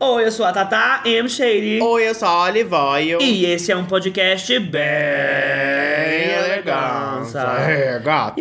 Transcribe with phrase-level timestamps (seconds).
[0.00, 1.28] Oi, eu sou a Tata M.
[1.28, 1.80] Shady.
[1.82, 3.20] Oi, eu sou a Olivoio.
[3.20, 4.80] E esse é um podcast bem
[6.36, 7.40] elegância.
[7.40, 8.40] É, gato.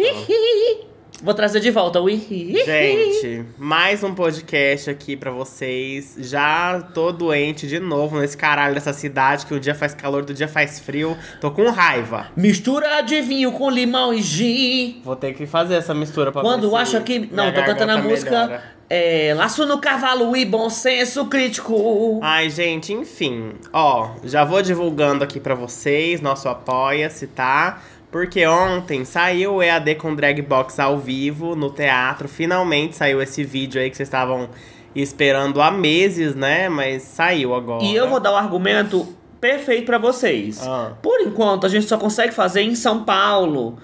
[1.21, 6.15] Vou trazer de volta o Gente, mais um podcast aqui pra vocês.
[6.19, 10.35] Já tô doente de novo nesse caralho dessa cidade que um dia faz calor, outro
[10.35, 11.17] dia faz frio.
[11.41, 12.27] Tô com raiva.
[12.37, 15.01] Mistura de vinho com limão e gin.
[15.03, 17.27] Vou ter que fazer essa mistura pra Quando acha que.
[17.31, 18.29] Não, tô cantando a música.
[18.29, 18.77] melhora.
[18.89, 22.21] É, Laço no cavalo e bom senso crítico.
[22.23, 23.55] Ai, gente, enfim.
[23.73, 27.81] Ó, já vou divulgando aqui pra vocês, nosso apoia-se, tá?
[28.11, 32.27] Porque ontem saiu o EAD com Drag Box ao vivo no teatro.
[32.27, 34.49] Finalmente saiu esse vídeo aí que vocês estavam
[34.95, 36.69] esperando há meses, né?
[36.69, 37.83] Mas saiu agora.
[37.83, 39.07] E eu vou dar o argumento
[39.41, 40.65] perfeito pra vocês.
[40.65, 40.93] Ah.
[41.01, 43.77] Por enquanto, a gente só consegue fazer em São Paulo.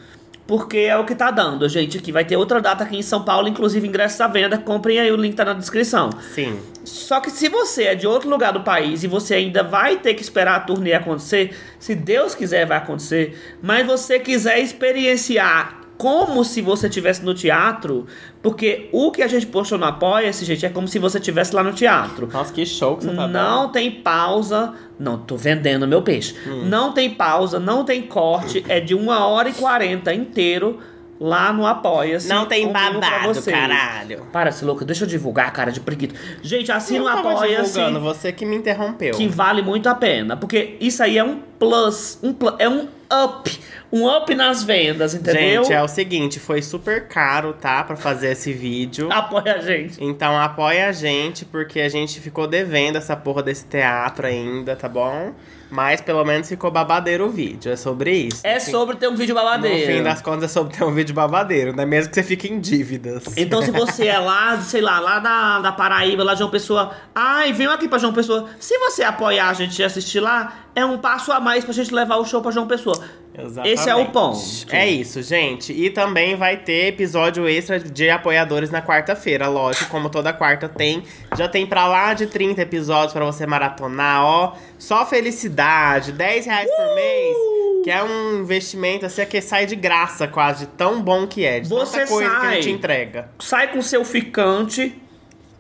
[0.46, 1.98] Porque é o que tá dando, gente.
[1.98, 4.58] Aqui vai ter outra data aqui em São Paulo, inclusive ingressos à venda.
[4.58, 6.10] Comprem aí, o link tá na descrição.
[6.34, 6.60] Sim.
[6.84, 10.14] Só que se você é de outro lugar do país e você ainda vai ter
[10.14, 16.44] que esperar a turnê acontecer, se Deus quiser vai acontecer, mas você quiser experienciar como
[16.44, 18.06] se você estivesse no teatro,
[18.44, 21.64] porque o que a gente postou no Apoia-se, gente, é como se você estivesse lá
[21.64, 22.28] no teatro.
[22.28, 24.74] Nossa, que show que você tá Não tem pausa.
[25.00, 26.36] Não, tô vendendo meu peixe.
[26.46, 26.66] Hum.
[26.66, 28.62] Não tem pausa, não tem corte.
[28.68, 30.78] É de 1 hora e 40 inteiro
[31.18, 32.28] lá no Apoia-se.
[32.28, 34.26] Não tem babado, caralho.
[34.34, 36.14] Para, se louca, deixa eu divulgar, cara de preguiça.
[36.42, 37.80] Gente, assina o Apoia-se.
[37.98, 39.14] você que me interrompeu.
[39.16, 40.36] Que vale muito a pena.
[40.36, 42.20] Porque isso aí é um plus.
[42.22, 43.60] Um plus é um up.
[43.92, 45.64] Um up nas vendas, entendeu?
[45.64, 47.84] Gente, é o seguinte, foi super caro, tá?
[47.84, 49.12] Pra fazer esse vídeo.
[49.12, 50.04] Apoia a gente.
[50.04, 54.90] Então apoia a gente, porque a gente ficou devendo essa porra desse teatro ainda, tá
[54.90, 55.34] bom?
[55.74, 58.42] Mas pelo menos ficou babadeiro o vídeo, é sobre isso.
[58.44, 59.92] É Assim, sobre ter um vídeo No babadeiro.
[59.92, 61.84] fim das contas é sobre ter um vídeo babadeiro, né?
[61.84, 63.24] Mesmo que você fique em dívidas.
[63.36, 66.92] Então, se você é lá, sei lá, lá da, da Paraíba, lá de João Pessoa,
[67.16, 68.48] ai, venham aqui pra João Pessoa.
[68.60, 71.92] Se você apoiar a gente e assistir lá, é um passo a mais pra gente
[71.92, 73.04] levar o show pra João Pessoa.
[73.36, 73.74] Exatamente.
[73.74, 74.40] Esse é o ponto.
[74.70, 75.74] É isso, gente.
[75.74, 81.04] E também vai ter episódio extra de apoiadores na quarta-feira, lógico, como toda quarta tem.
[81.36, 84.54] Já tem pra lá de 30 episódios pra você maratonar, ó.
[84.78, 87.36] Só felicidade, 10 reais por mês.
[87.84, 91.60] Que é um investimento assim que sai de graça, quase, de tão bom que é.
[91.60, 92.62] De Você tanta coisa que a sai.
[92.62, 93.30] gente entrega.
[93.40, 94.96] Sai com seu ficante,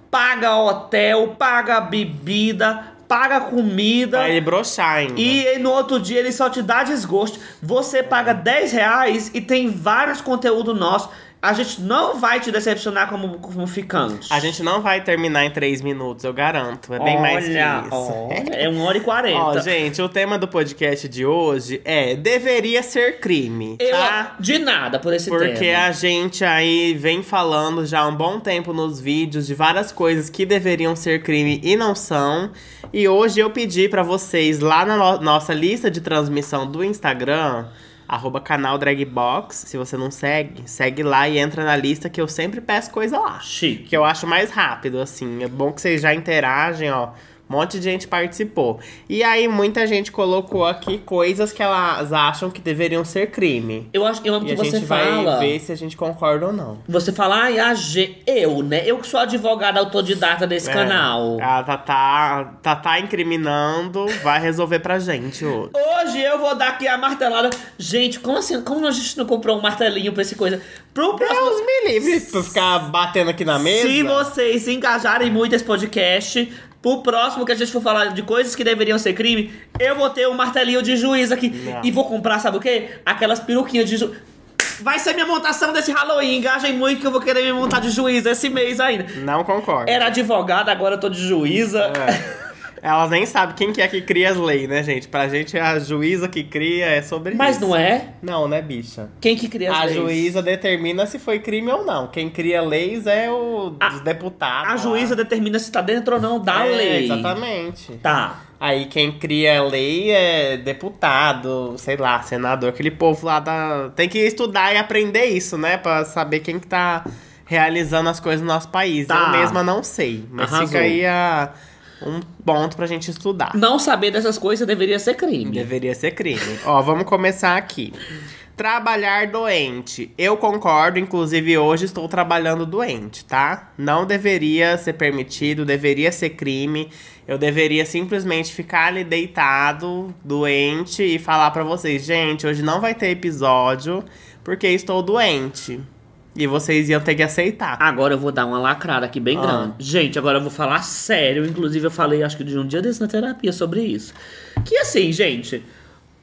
[0.09, 4.17] paga hotel, paga bebida, paga comida.
[4.17, 5.19] Pra ele broxar ainda.
[5.19, 7.39] E aí, no outro dia ele só te dá desgosto.
[7.61, 11.09] Você paga 10 reais e tem vários conteúdos nossos.
[11.43, 14.27] A gente não vai te decepcionar como, como ficante.
[14.31, 16.93] A gente não vai terminar em 3 minutos, eu garanto.
[16.93, 17.95] É bem mais que Olha, isso.
[17.95, 19.37] olha, é 1 hora e 40.
[19.39, 24.37] Ó, gente, o tema do podcast de hoje é Deveria ser crime, Eu, tá?
[24.39, 25.83] de nada por esse Porque tema.
[25.83, 30.29] a gente aí vem falando já há um bom tempo nos vídeos de várias coisas
[30.29, 32.51] que deveriam ser crime e não são.
[32.93, 37.65] E hoje eu pedi pra vocês lá na no- nossa lista de transmissão do Instagram,
[38.13, 39.65] arroba canal Dragbox.
[39.67, 43.19] Se você não segue, segue lá e entra na lista que eu sempre peço coisa
[43.19, 43.39] lá.
[43.39, 43.83] Chique.
[43.85, 45.43] Que eu acho mais rápido, assim.
[45.43, 47.09] É bom que vocês já interagem, ó.
[47.53, 48.79] Um monte de gente participou.
[49.07, 53.87] E aí, muita gente colocou aqui coisas que elas acham que deveriam ser crime.
[53.93, 55.39] Eu, acho, eu amo E que a você gente vai fala.
[55.39, 56.79] ver se a gente concorda ou não.
[56.89, 58.81] Você fala, ai, a G, eu, né?
[58.85, 61.37] Eu que sou advogada autodidata desse É, canal.
[61.39, 65.71] A Tatá, Tatá incriminando vai resolver pra gente hoje.
[65.75, 67.49] Hoje eu vou dar aqui a martelada.
[67.77, 68.61] Gente, como assim?
[68.61, 70.59] Como a gente não comprou um martelinho pra esse coisa?
[70.93, 71.39] Pro próximo.
[71.39, 73.87] Deus me livre pra ficar batendo aqui na mesa.
[73.87, 76.51] Se vocês engajarem muito esse podcast,
[76.83, 80.09] pro próximo que a gente for falar de coisas que deveriam ser crime, eu vou
[80.09, 81.49] ter um martelinho de juiz aqui.
[81.49, 81.81] Não.
[81.81, 82.89] E vou comprar, sabe o quê?
[83.05, 84.17] Aquelas peruquinhas de juiz.
[84.81, 86.37] Vai ser minha montação desse Halloween.
[86.37, 89.05] Engajem muito que eu vou querer me montar de juiz esse mês ainda.
[89.19, 89.89] Não concordo.
[89.89, 91.91] Era advogada, agora eu tô de juíza.
[91.95, 92.42] É.
[92.85, 95.07] Elas nem sabem quem que é que cria as leis, né, gente?
[95.07, 97.65] Pra gente, a juíza que cria é sobre Mas isso.
[97.65, 98.09] não é?
[98.21, 99.07] Não, né, bicha?
[99.21, 99.95] Quem que cria as A leis?
[99.95, 102.07] juíza determina se foi crime ou não.
[102.07, 104.67] Quem cria leis é o A- os deputados.
[104.67, 104.77] A lá.
[104.77, 107.05] juíza determina se tá dentro ou não da É, lei.
[107.05, 107.93] Exatamente.
[108.03, 108.41] Tá.
[108.59, 113.91] Aí quem cria a lei é deputado, sei lá, senador, aquele povo lá da.
[113.95, 115.77] Tem que estudar e aprender isso, né?
[115.77, 117.05] Pra saber quem que tá
[117.45, 119.07] realizando as coisas no nosso país.
[119.07, 119.15] Tá.
[119.33, 120.25] Eu mesma não sei.
[120.29, 120.67] Mas Arrasou.
[120.67, 121.49] fica aí a,
[122.05, 123.53] um ponto pra gente estudar.
[123.55, 125.51] Não saber dessas coisas deveria ser crime.
[125.51, 126.59] Deveria ser crime.
[126.65, 127.93] Ó, vamos começar aqui.
[128.55, 130.11] Trabalhar doente.
[130.15, 133.71] Eu concordo, inclusive hoje estou trabalhando doente, tá?
[133.77, 136.89] Não deveria ser permitido, deveria ser crime.
[137.27, 142.93] Eu deveria simplesmente ficar ali deitado, doente e falar pra vocês, gente, hoje não vai
[142.93, 144.03] ter episódio
[144.43, 145.79] porque estou doente.
[146.35, 147.77] E vocês iam ter que aceitar.
[147.79, 149.41] Agora eu vou dar uma lacrada aqui bem Ah.
[149.41, 149.73] grande.
[149.79, 151.45] Gente, agora eu vou falar sério.
[151.45, 154.13] Inclusive, eu falei, acho que de um dia desse na terapia sobre isso.
[154.65, 155.63] Que assim, gente.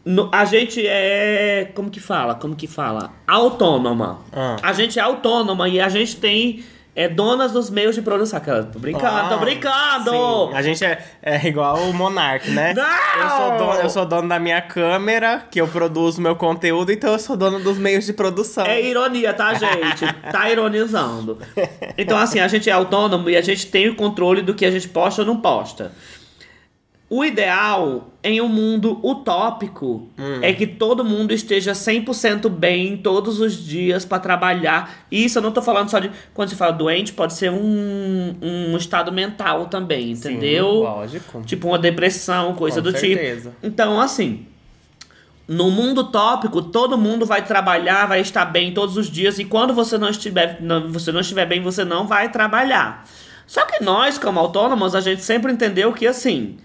[0.04, 1.70] no- a gente é.
[1.74, 2.34] Como que fala?
[2.34, 3.12] Como que fala?
[3.28, 4.18] Autônoma.
[4.32, 4.56] Ah.
[4.62, 6.64] A gente é autônoma e a gente tem.
[6.94, 8.38] É donas dos meios de produção.
[8.38, 10.10] Aquela, Tô brincando, tô Ah, brincando!
[10.10, 12.74] Sim, a gente é, é igual o Monark, né?
[12.74, 13.22] Não!
[13.22, 17.12] Eu sou, dono, eu sou dono da minha câmera, que eu produzo meu conteúdo, então
[17.12, 18.66] eu sou dono dos meios de produção.
[18.66, 20.04] É ironia, tá, gente?
[20.30, 21.38] Tá ironizando.
[21.96, 24.70] Então, assim, a gente é autônomo e a gente tem o controle do que a
[24.70, 25.92] gente posta ou não posta.
[27.12, 30.08] O ideal em um mundo utópico
[30.40, 35.06] é que todo mundo esteja 100% bem todos os dias pra trabalhar.
[35.10, 36.08] E isso eu não tô falando só de.
[36.32, 40.68] Quando se fala doente, pode ser um, um estado mental também, Sim, entendeu?
[40.68, 41.42] lógico.
[41.42, 43.50] Tipo uma depressão, coisa Com do certeza.
[43.50, 43.66] tipo.
[43.66, 44.46] Então, assim,
[45.48, 49.74] no mundo tópico, todo mundo vai trabalhar, vai estar bem todos os dias e quando
[49.74, 53.04] você não estiver, não, você não estiver bem, você não vai trabalhar.
[53.48, 56.56] Só que nós, como autônomos, a gente sempre entendeu que assim,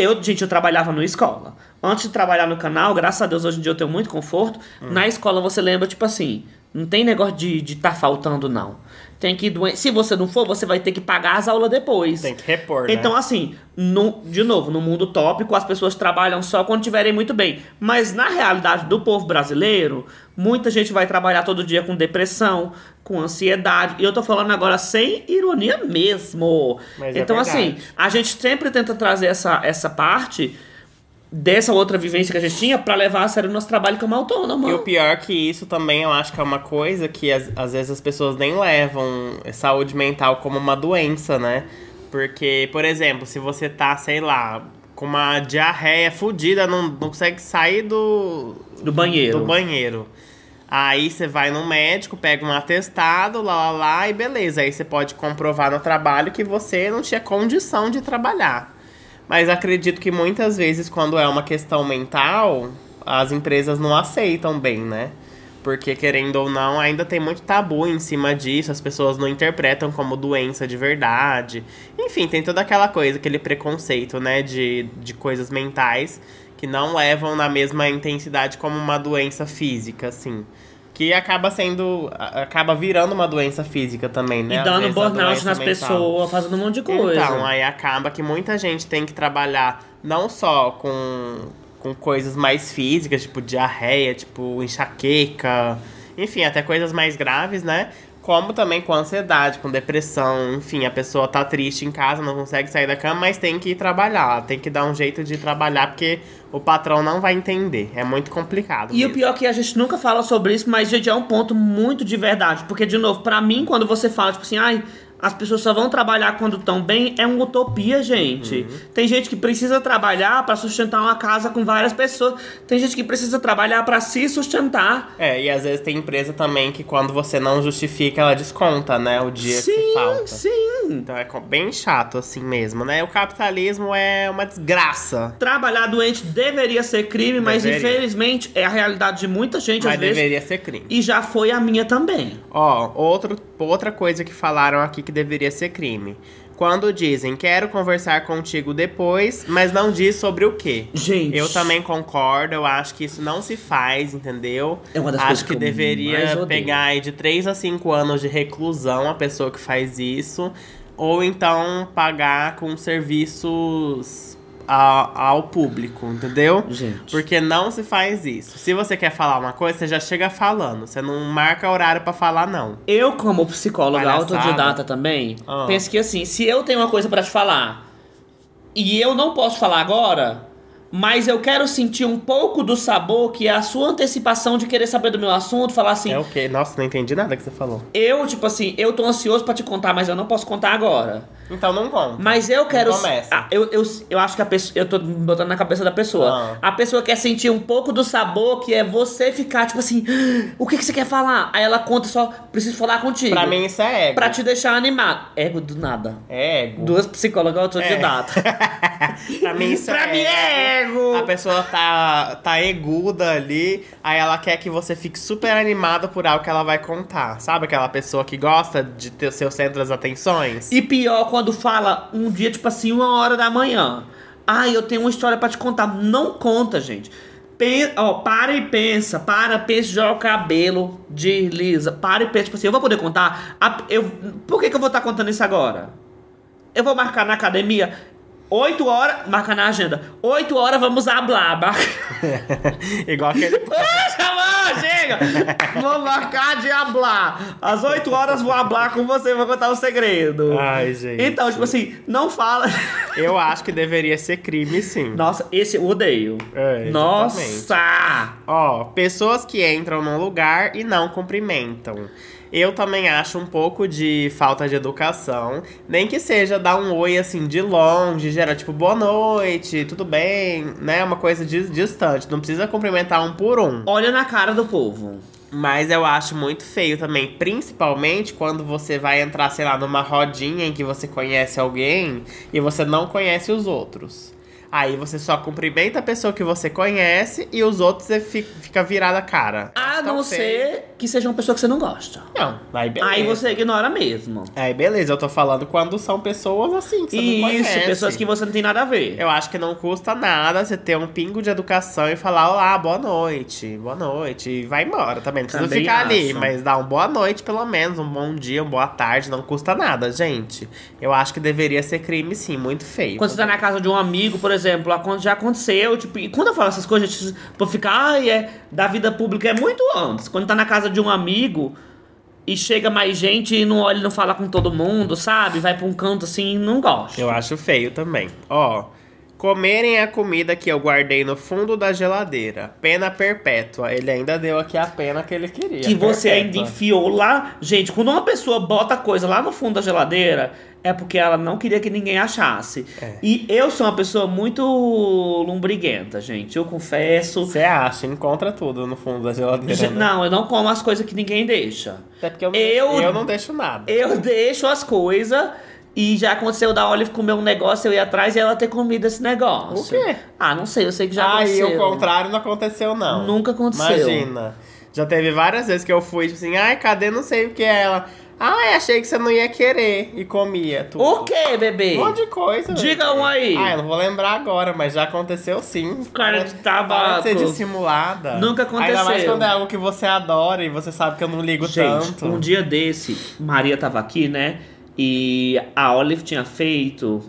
[0.00, 1.56] eu, gente, eu trabalhava numa escola.
[1.82, 4.58] Antes de trabalhar no canal, graças a Deus, hoje em dia eu tenho muito conforto.
[4.82, 4.90] Hum.
[4.90, 8.76] Na escola você lembra, tipo assim, não tem negócio de de tá faltando, não.
[9.20, 12.20] Tem que doen- Se você não for, você vai ter que pagar as aulas depois.
[12.22, 12.92] Tem que repor, né?
[12.92, 17.34] Então, assim, no- de novo, no mundo tópico, as pessoas trabalham só quando estiverem muito
[17.34, 17.58] bem.
[17.80, 20.06] Mas na realidade do povo brasileiro,
[20.36, 22.72] muita gente vai trabalhar todo dia com depressão,
[23.02, 23.96] com ansiedade.
[23.98, 26.78] E eu tô falando agora sem ironia mesmo.
[26.96, 27.82] Mas é então, assim, verdade.
[27.96, 30.56] a gente sempre tenta trazer essa, essa parte
[31.30, 34.14] dessa outra vivência que a gente tinha pra levar a sério o nosso trabalho como
[34.14, 34.68] autônomo.
[34.68, 37.72] E o pior que isso também, eu acho que é uma coisa que às, às
[37.72, 39.04] vezes as pessoas nem levam
[39.52, 41.64] saúde mental como uma doença, né?
[42.10, 44.62] Porque, por exemplo, se você tá, sei lá,
[44.94, 49.38] com uma diarreia fodida, não, não consegue sair do, Do banheiro.
[49.38, 50.08] do banheiro.
[50.70, 54.60] Aí você vai no médico, pega um atestado, lá, lá, lá, e beleza.
[54.62, 58.77] Aí você pode comprovar no trabalho que você não tinha condição de trabalhar.
[59.28, 62.70] Mas acredito que muitas vezes, quando é uma questão mental,
[63.04, 65.10] as empresas não aceitam bem, né?
[65.62, 69.92] Porque, querendo ou não, ainda tem muito tabu em cima disso, as pessoas não interpretam
[69.92, 71.62] como doença de verdade.
[71.98, 76.20] Enfim, tem toda aquela coisa, aquele preconceito, né, de, de coisas mentais
[76.56, 80.44] que não levam na mesma intensidade como uma doença física, assim.
[80.98, 82.10] Que acaba sendo.
[82.18, 84.56] acaba virando uma doença física também, né?
[84.56, 87.22] E dando burnout nas pessoas, fazendo um monte de coisa.
[87.22, 92.72] Então, aí acaba que muita gente tem que trabalhar não só com, com coisas mais
[92.72, 95.78] físicas, tipo diarreia, tipo enxaqueca,
[96.16, 97.92] enfim, até coisas mais graves, né?
[98.28, 102.70] Como também com ansiedade, com depressão, enfim, a pessoa tá triste em casa, não consegue
[102.70, 105.86] sair da cama, mas tem que ir trabalhar, tem que dar um jeito de trabalhar,
[105.86, 106.18] porque
[106.52, 107.90] o patrão não vai entender.
[107.94, 108.92] É muito complicado.
[108.92, 109.14] E o mesmo.
[109.14, 112.04] pior é que a gente nunca fala sobre isso, mas, gente, é um ponto muito
[112.04, 112.64] de verdade.
[112.68, 114.84] Porque, de novo, pra mim, quando você fala, tipo assim, ai,
[115.20, 118.60] as pessoas só vão trabalhar quando estão bem, é uma utopia, gente.
[118.62, 118.78] Uhum.
[118.94, 122.40] Tem gente que precisa trabalhar pra sustentar uma casa com várias pessoas.
[122.66, 125.14] Tem gente que precisa trabalhar pra se sustentar.
[125.18, 129.20] É, e às vezes tem empresa também que quando você não justifica, ela desconta, né?
[129.20, 130.26] O dia que você sim, falta.
[130.26, 130.68] sim.
[130.90, 133.02] Então é bem chato assim mesmo, né?
[133.02, 135.34] O capitalismo é uma desgraça.
[135.38, 137.88] Trabalhar doente deveria ser crime, mas Deveria.
[137.90, 140.16] infelizmente é a realidade de muita gente, Mas às vezes.
[140.16, 140.86] deveria ser crime.
[140.88, 142.38] E já foi a minha também.
[142.50, 146.16] Ó, outro, outra coisa que falaram aqui que deveria ser crime.
[146.56, 150.86] Quando dizem quero conversar contigo depois, mas não diz sobre o quê.
[150.92, 151.36] Gente.
[151.36, 154.80] Eu também concordo, eu acho que isso não se faz, entendeu?
[154.92, 157.92] É uma das acho coisas que, que eu deveria pegar aí de 3 a 5
[157.92, 160.52] anos de reclusão a pessoa que faz isso.
[160.96, 164.37] Ou então pagar com serviços
[164.68, 166.64] a- ao público, entendeu?
[166.68, 167.10] Gente.
[167.10, 168.58] Porque não se faz isso.
[168.58, 170.86] Se você quer falar uma coisa, você já chega falando.
[170.86, 172.78] Você não marca horário pra falar, não.
[172.86, 174.36] Eu, como psicóloga Palhaçada.
[174.36, 175.64] autodidata também, Ah.
[175.66, 177.86] penso que assim, se eu tenho uma coisa pra te falar
[178.74, 180.47] e eu não posso falar agora,
[180.90, 184.86] mas eu quero sentir um pouco do sabor que é a sua antecipação de querer
[184.86, 186.48] saber do meu assunto, falar assim, É o quê?
[186.48, 187.82] Nossa, não entendi nada que você falou.
[187.92, 191.28] eu, tipo assim, eu tô ansioso pra te contar, mas eu não posso contar agora.
[191.50, 192.16] Então não conta.
[192.18, 192.90] Mas eu quero.
[192.92, 193.28] começa.
[193.34, 194.72] Ah, eu, eu, eu acho que a pessoa.
[194.76, 196.58] Eu tô botando na cabeça da pessoa.
[196.62, 196.68] Ah.
[196.68, 200.52] A pessoa quer sentir um pouco do sabor, que é você ficar, tipo assim, "Ah,
[200.58, 201.48] o que, que você quer falar?
[201.54, 203.34] Aí ela conta só, preciso falar contigo.
[203.34, 204.14] Pra mim isso é ego.
[204.16, 205.28] Pra te deixar animado.
[205.34, 206.16] Ego do nada.
[206.28, 206.84] É ego.
[206.84, 208.34] Duas psicólogas autodidatas.
[209.40, 210.77] pra mim isso pra é mim é ego!
[211.16, 216.26] A pessoa tá, tá eguda ali, aí ela quer que você fique super animado por
[216.26, 217.40] algo que ela vai contar.
[217.40, 220.70] Sabe aquela pessoa que gosta de ter o seu centro das atenções?
[220.70, 224.04] E pior quando fala um dia, tipo assim, uma hora da manhã.
[224.46, 225.86] Ai, eu tenho uma história pra te contar.
[225.86, 227.10] Não conta, gente.
[227.58, 232.56] Pen- ó, para e pensa, para, pensa, joga o cabelo, desliza, para e pensa, tipo
[232.56, 233.56] assim, eu vou poder contar?
[233.60, 234.04] A- eu,
[234.46, 235.90] por que, que eu vou estar contando isso agora?
[236.72, 237.92] Eu vou marcar na academia
[238.50, 241.82] 8 horas, marca na agenda, 8 horas vamos hablar, marca.
[243.06, 243.58] Igual aquele.
[244.48, 245.18] Chama, chega!
[245.80, 247.56] Vou marcar de hablar.
[247.60, 250.56] Às 8 horas vou hablar com você, vou contar um segredo.
[250.58, 251.22] Ai, gente.
[251.22, 252.66] Então, tipo assim, não fala.
[253.16, 255.10] Eu acho que deveria ser crime, sim.
[255.14, 256.38] Nossa, esse eu odeio.
[256.54, 256.90] É.
[256.90, 258.34] Nossa!
[258.46, 262.08] Ó, pessoas que entram num lugar e não cumprimentam.
[262.50, 265.62] Eu também acho um pouco de falta de educação.
[265.86, 270.64] Nem que seja dar um oi assim de longe, gerar tipo boa noite, tudo bem,
[270.80, 271.04] né?
[271.04, 272.26] Uma coisa dis- distante.
[272.30, 273.82] Não precisa cumprimentar um por um.
[273.86, 275.18] Olha na cara do povo.
[275.50, 280.66] Mas eu acho muito feio também, principalmente quando você vai entrar, sei lá, numa rodinha
[280.66, 284.34] em que você conhece alguém e você não conhece os outros.
[284.70, 288.82] Aí você só cumprimenta a pessoa que você conhece e os outros você fi- fica
[288.82, 289.72] virada a cara.
[289.74, 290.42] A tão não feio.
[290.42, 292.20] ser que seja uma pessoa que você não gosta.
[292.36, 293.12] Não, aí beleza.
[293.12, 294.44] Aí você ignora mesmo.
[294.54, 297.86] Aí beleza, eu tô falando quando são pessoas assim, que você não Isso, conhece.
[297.86, 299.16] pessoas que você não tem nada a ver.
[299.18, 302.76] Eu acho que não custa nada você ter um pingo de educação e falar, olá,
[302.76, 305.44] boa noite, boa noite, e vai embora também.
[305.44, 306.38] Não precisa Também ficar ali, acho.
[306.38, 309.74] mas dá um boa noite pelo menos, um bom dia, uma boa tarde, não custa
[309.74, 310.68] nada, gente.
[311.00, 313.16] Eu acho que deveria ser crime sim, muito feio.
[313.16, 314.57] Quando você tá na casa de um amigo, por exemplo,
[315.02, 318.50] quando já aconteceu, tipo, e quando eu falo essas coisas, gente, por ficar, ai, é
[318.70, 320.28] da vida pública é muito antes.
[320.28, 321.74] Quando tá na casa de um amigo
[322.46, 325.60] e chega mais gente e não olha e não fala com todo mundo, sabe?
[325.60, 327.20] Vai pra um canto assim, não gosta.
[327.20, 328.28] Eu acho feio também.
[328.48, 328.86] Ó,
[329.38, 332.72] comerem a comida que eu guardei no fundo da geladeira.
[332.82, 333.94] Pena perpétua.
[333.94, 335.80] Ele ainda deu aqui a pena que ele queria.
[335.80, 336.68] Que você ainda perpétua.
[336.68, 337.56] enfiou lá.
[337.60, 340.52] Gente, quando uma pessoa bota coisa lá no fundo da geladeira,
[340.82, 342.84] é porque ela não queria que ninguém achasse.
[343.00, 343.14] É.
[343.22, 344.62] E eu sou uma pessoa muito
[345.46, 346.56] lombriguenta, gente.
[346.56, 347.46] Eu confesso.
[347.46, 349.74] Você acha, encontra tudo no fundo da geladeira.
[349.74, 349.98] Ge- né?
[349.98, 352.00] Não, eu não como as coisas que ninguém deixa.
[352.18, 353.90] Até porque eu Eu- eu não deixo nada.
[353.90, 355.50] Eu deixo as coisas.
[355.96, 359.06] E já aconteceu da Olive comer um negócio, eu ir atrás e ela ter comido
[359.06, 359.98] esse negócio.
[359.98, 360.16] O quê?
[360.38, 361.68] Ah, não sei, eu sei que já ah, e aconteceu.
[361.68, 363.26] o contrário não aconteceu, não.
[363.26, 364.08] Nunca aconteceu.
[364.08, 364.54] Imagina.
[364.92, 367.62] Já teve várias vezes que eu fui, tipo assim, ai, cadê não sei o que
[367.62, 368.06] é ela?
[368.40, 370.12] Ai, achei que você não ia querer.
[370.14, 371.02] E comia tudo.
[371.02, 371.96] O que, bebê?
[371.96, 372.72] Um monte de coisa.
[372.72, 373.56] Diga um aí.
[373.56, 376.04] Ah, eu não vou lembrar agora, mas já aconteceu sim.
[376.14, 377.22] Cara de tabaco.
[377.22, 378.34] Para ser dissimulada.
[378.34, 379.32] Nunca Ainda mais aconteceu.
[379.32, 382.26] quando é algo que você adora e você sabe que eu não ligo Gente, tanto.
[382.26, 384.60] um dia desse, Maria tava aqui, né?
[384.98, 387.22] E a Olive tinha feito,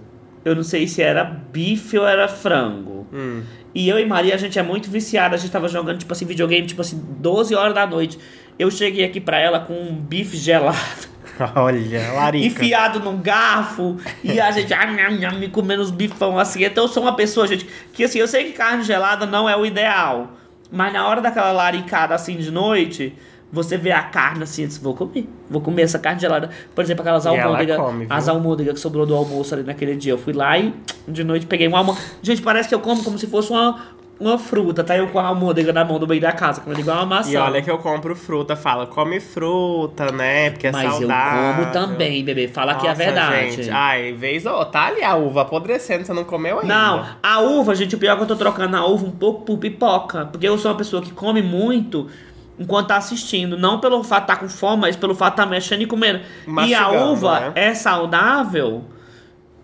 [0.44, 3.06] eu não sei se era bife ou era frango.
[3.14, 3.44] Hum.
[3.76, 6.26] E eu e Maria, a gente é muito viciada, a gente tava jogando, tipo assim,
[6.26, 8.18] videogame, tipo assim, 12 horas da noite.
[8.58, 11.08] Eu cheguei aqui pra ela com um bife gelado,
[11.56, 12.46] Olha, larica.
[12.46, 16.64] enfiado num garfo, e a gente, ah, nham, nham, me comendo os bifão assim.
[16.64, 19.56] Então eu sou uma pessoa, gente, que assim, eu sei que carne gelada não é
[19.56, 20.34] o ideal.
[20.72, 23.16] Mas na hora daquela laricada assim de noite,
[23.52, 25.28] você vê a carne assim, você vou comer.
[25.50, 26.50] Vou comer essa carne gelada.
[26.76, 27.80] Por exemplo, aquelas ela almôndegas.
[28.10, 30.14] As almôndegas que sobrou do almoço ali naquele dia.
[30.14, 30.74] Eu fui lá e
[31.08, 32.06] de noite peguei uma almôndega.
[32.22, 33.88] Gente, parece que eu como como se fosse uma,
[34.20, 34.96] uma fruta, tá?
[34.96, 37.32] Eu com a almôndega na mão do meio da casa, comendo igual uma maçã.
[37.32, 40.52] E olha que eu compro fruta, fala, come fruta, né?
[40.52, 41.50] Porque é Mas saudável.
[41.50, 42.48] eu como também, bebê.
[42.48, 43.52] Fala que é a Nossa, verdade.
[43.56, 43.70] Gente.
[43.72, 46.72] Ai, vez ou tá ali a uva apodrecendo, você não comeu ainda.
[46.72, 49.44] Não, a uva, gente, o pior é que eu tô trocando a uva um pouco
[49.44, 50.28] por pipoca.
[50.28, 52.08] Porque eu sou uma pessoa que come muito
[52.60, 53.58] enquanto tá assistindo.
[53.58, 56.20] Não pelo fato de tá com fome, mas pelo fato de tá mexendo e comendo.
[56.20, 57.52] e a Mastigando, uva né?
[57.56, 58.84] é saudável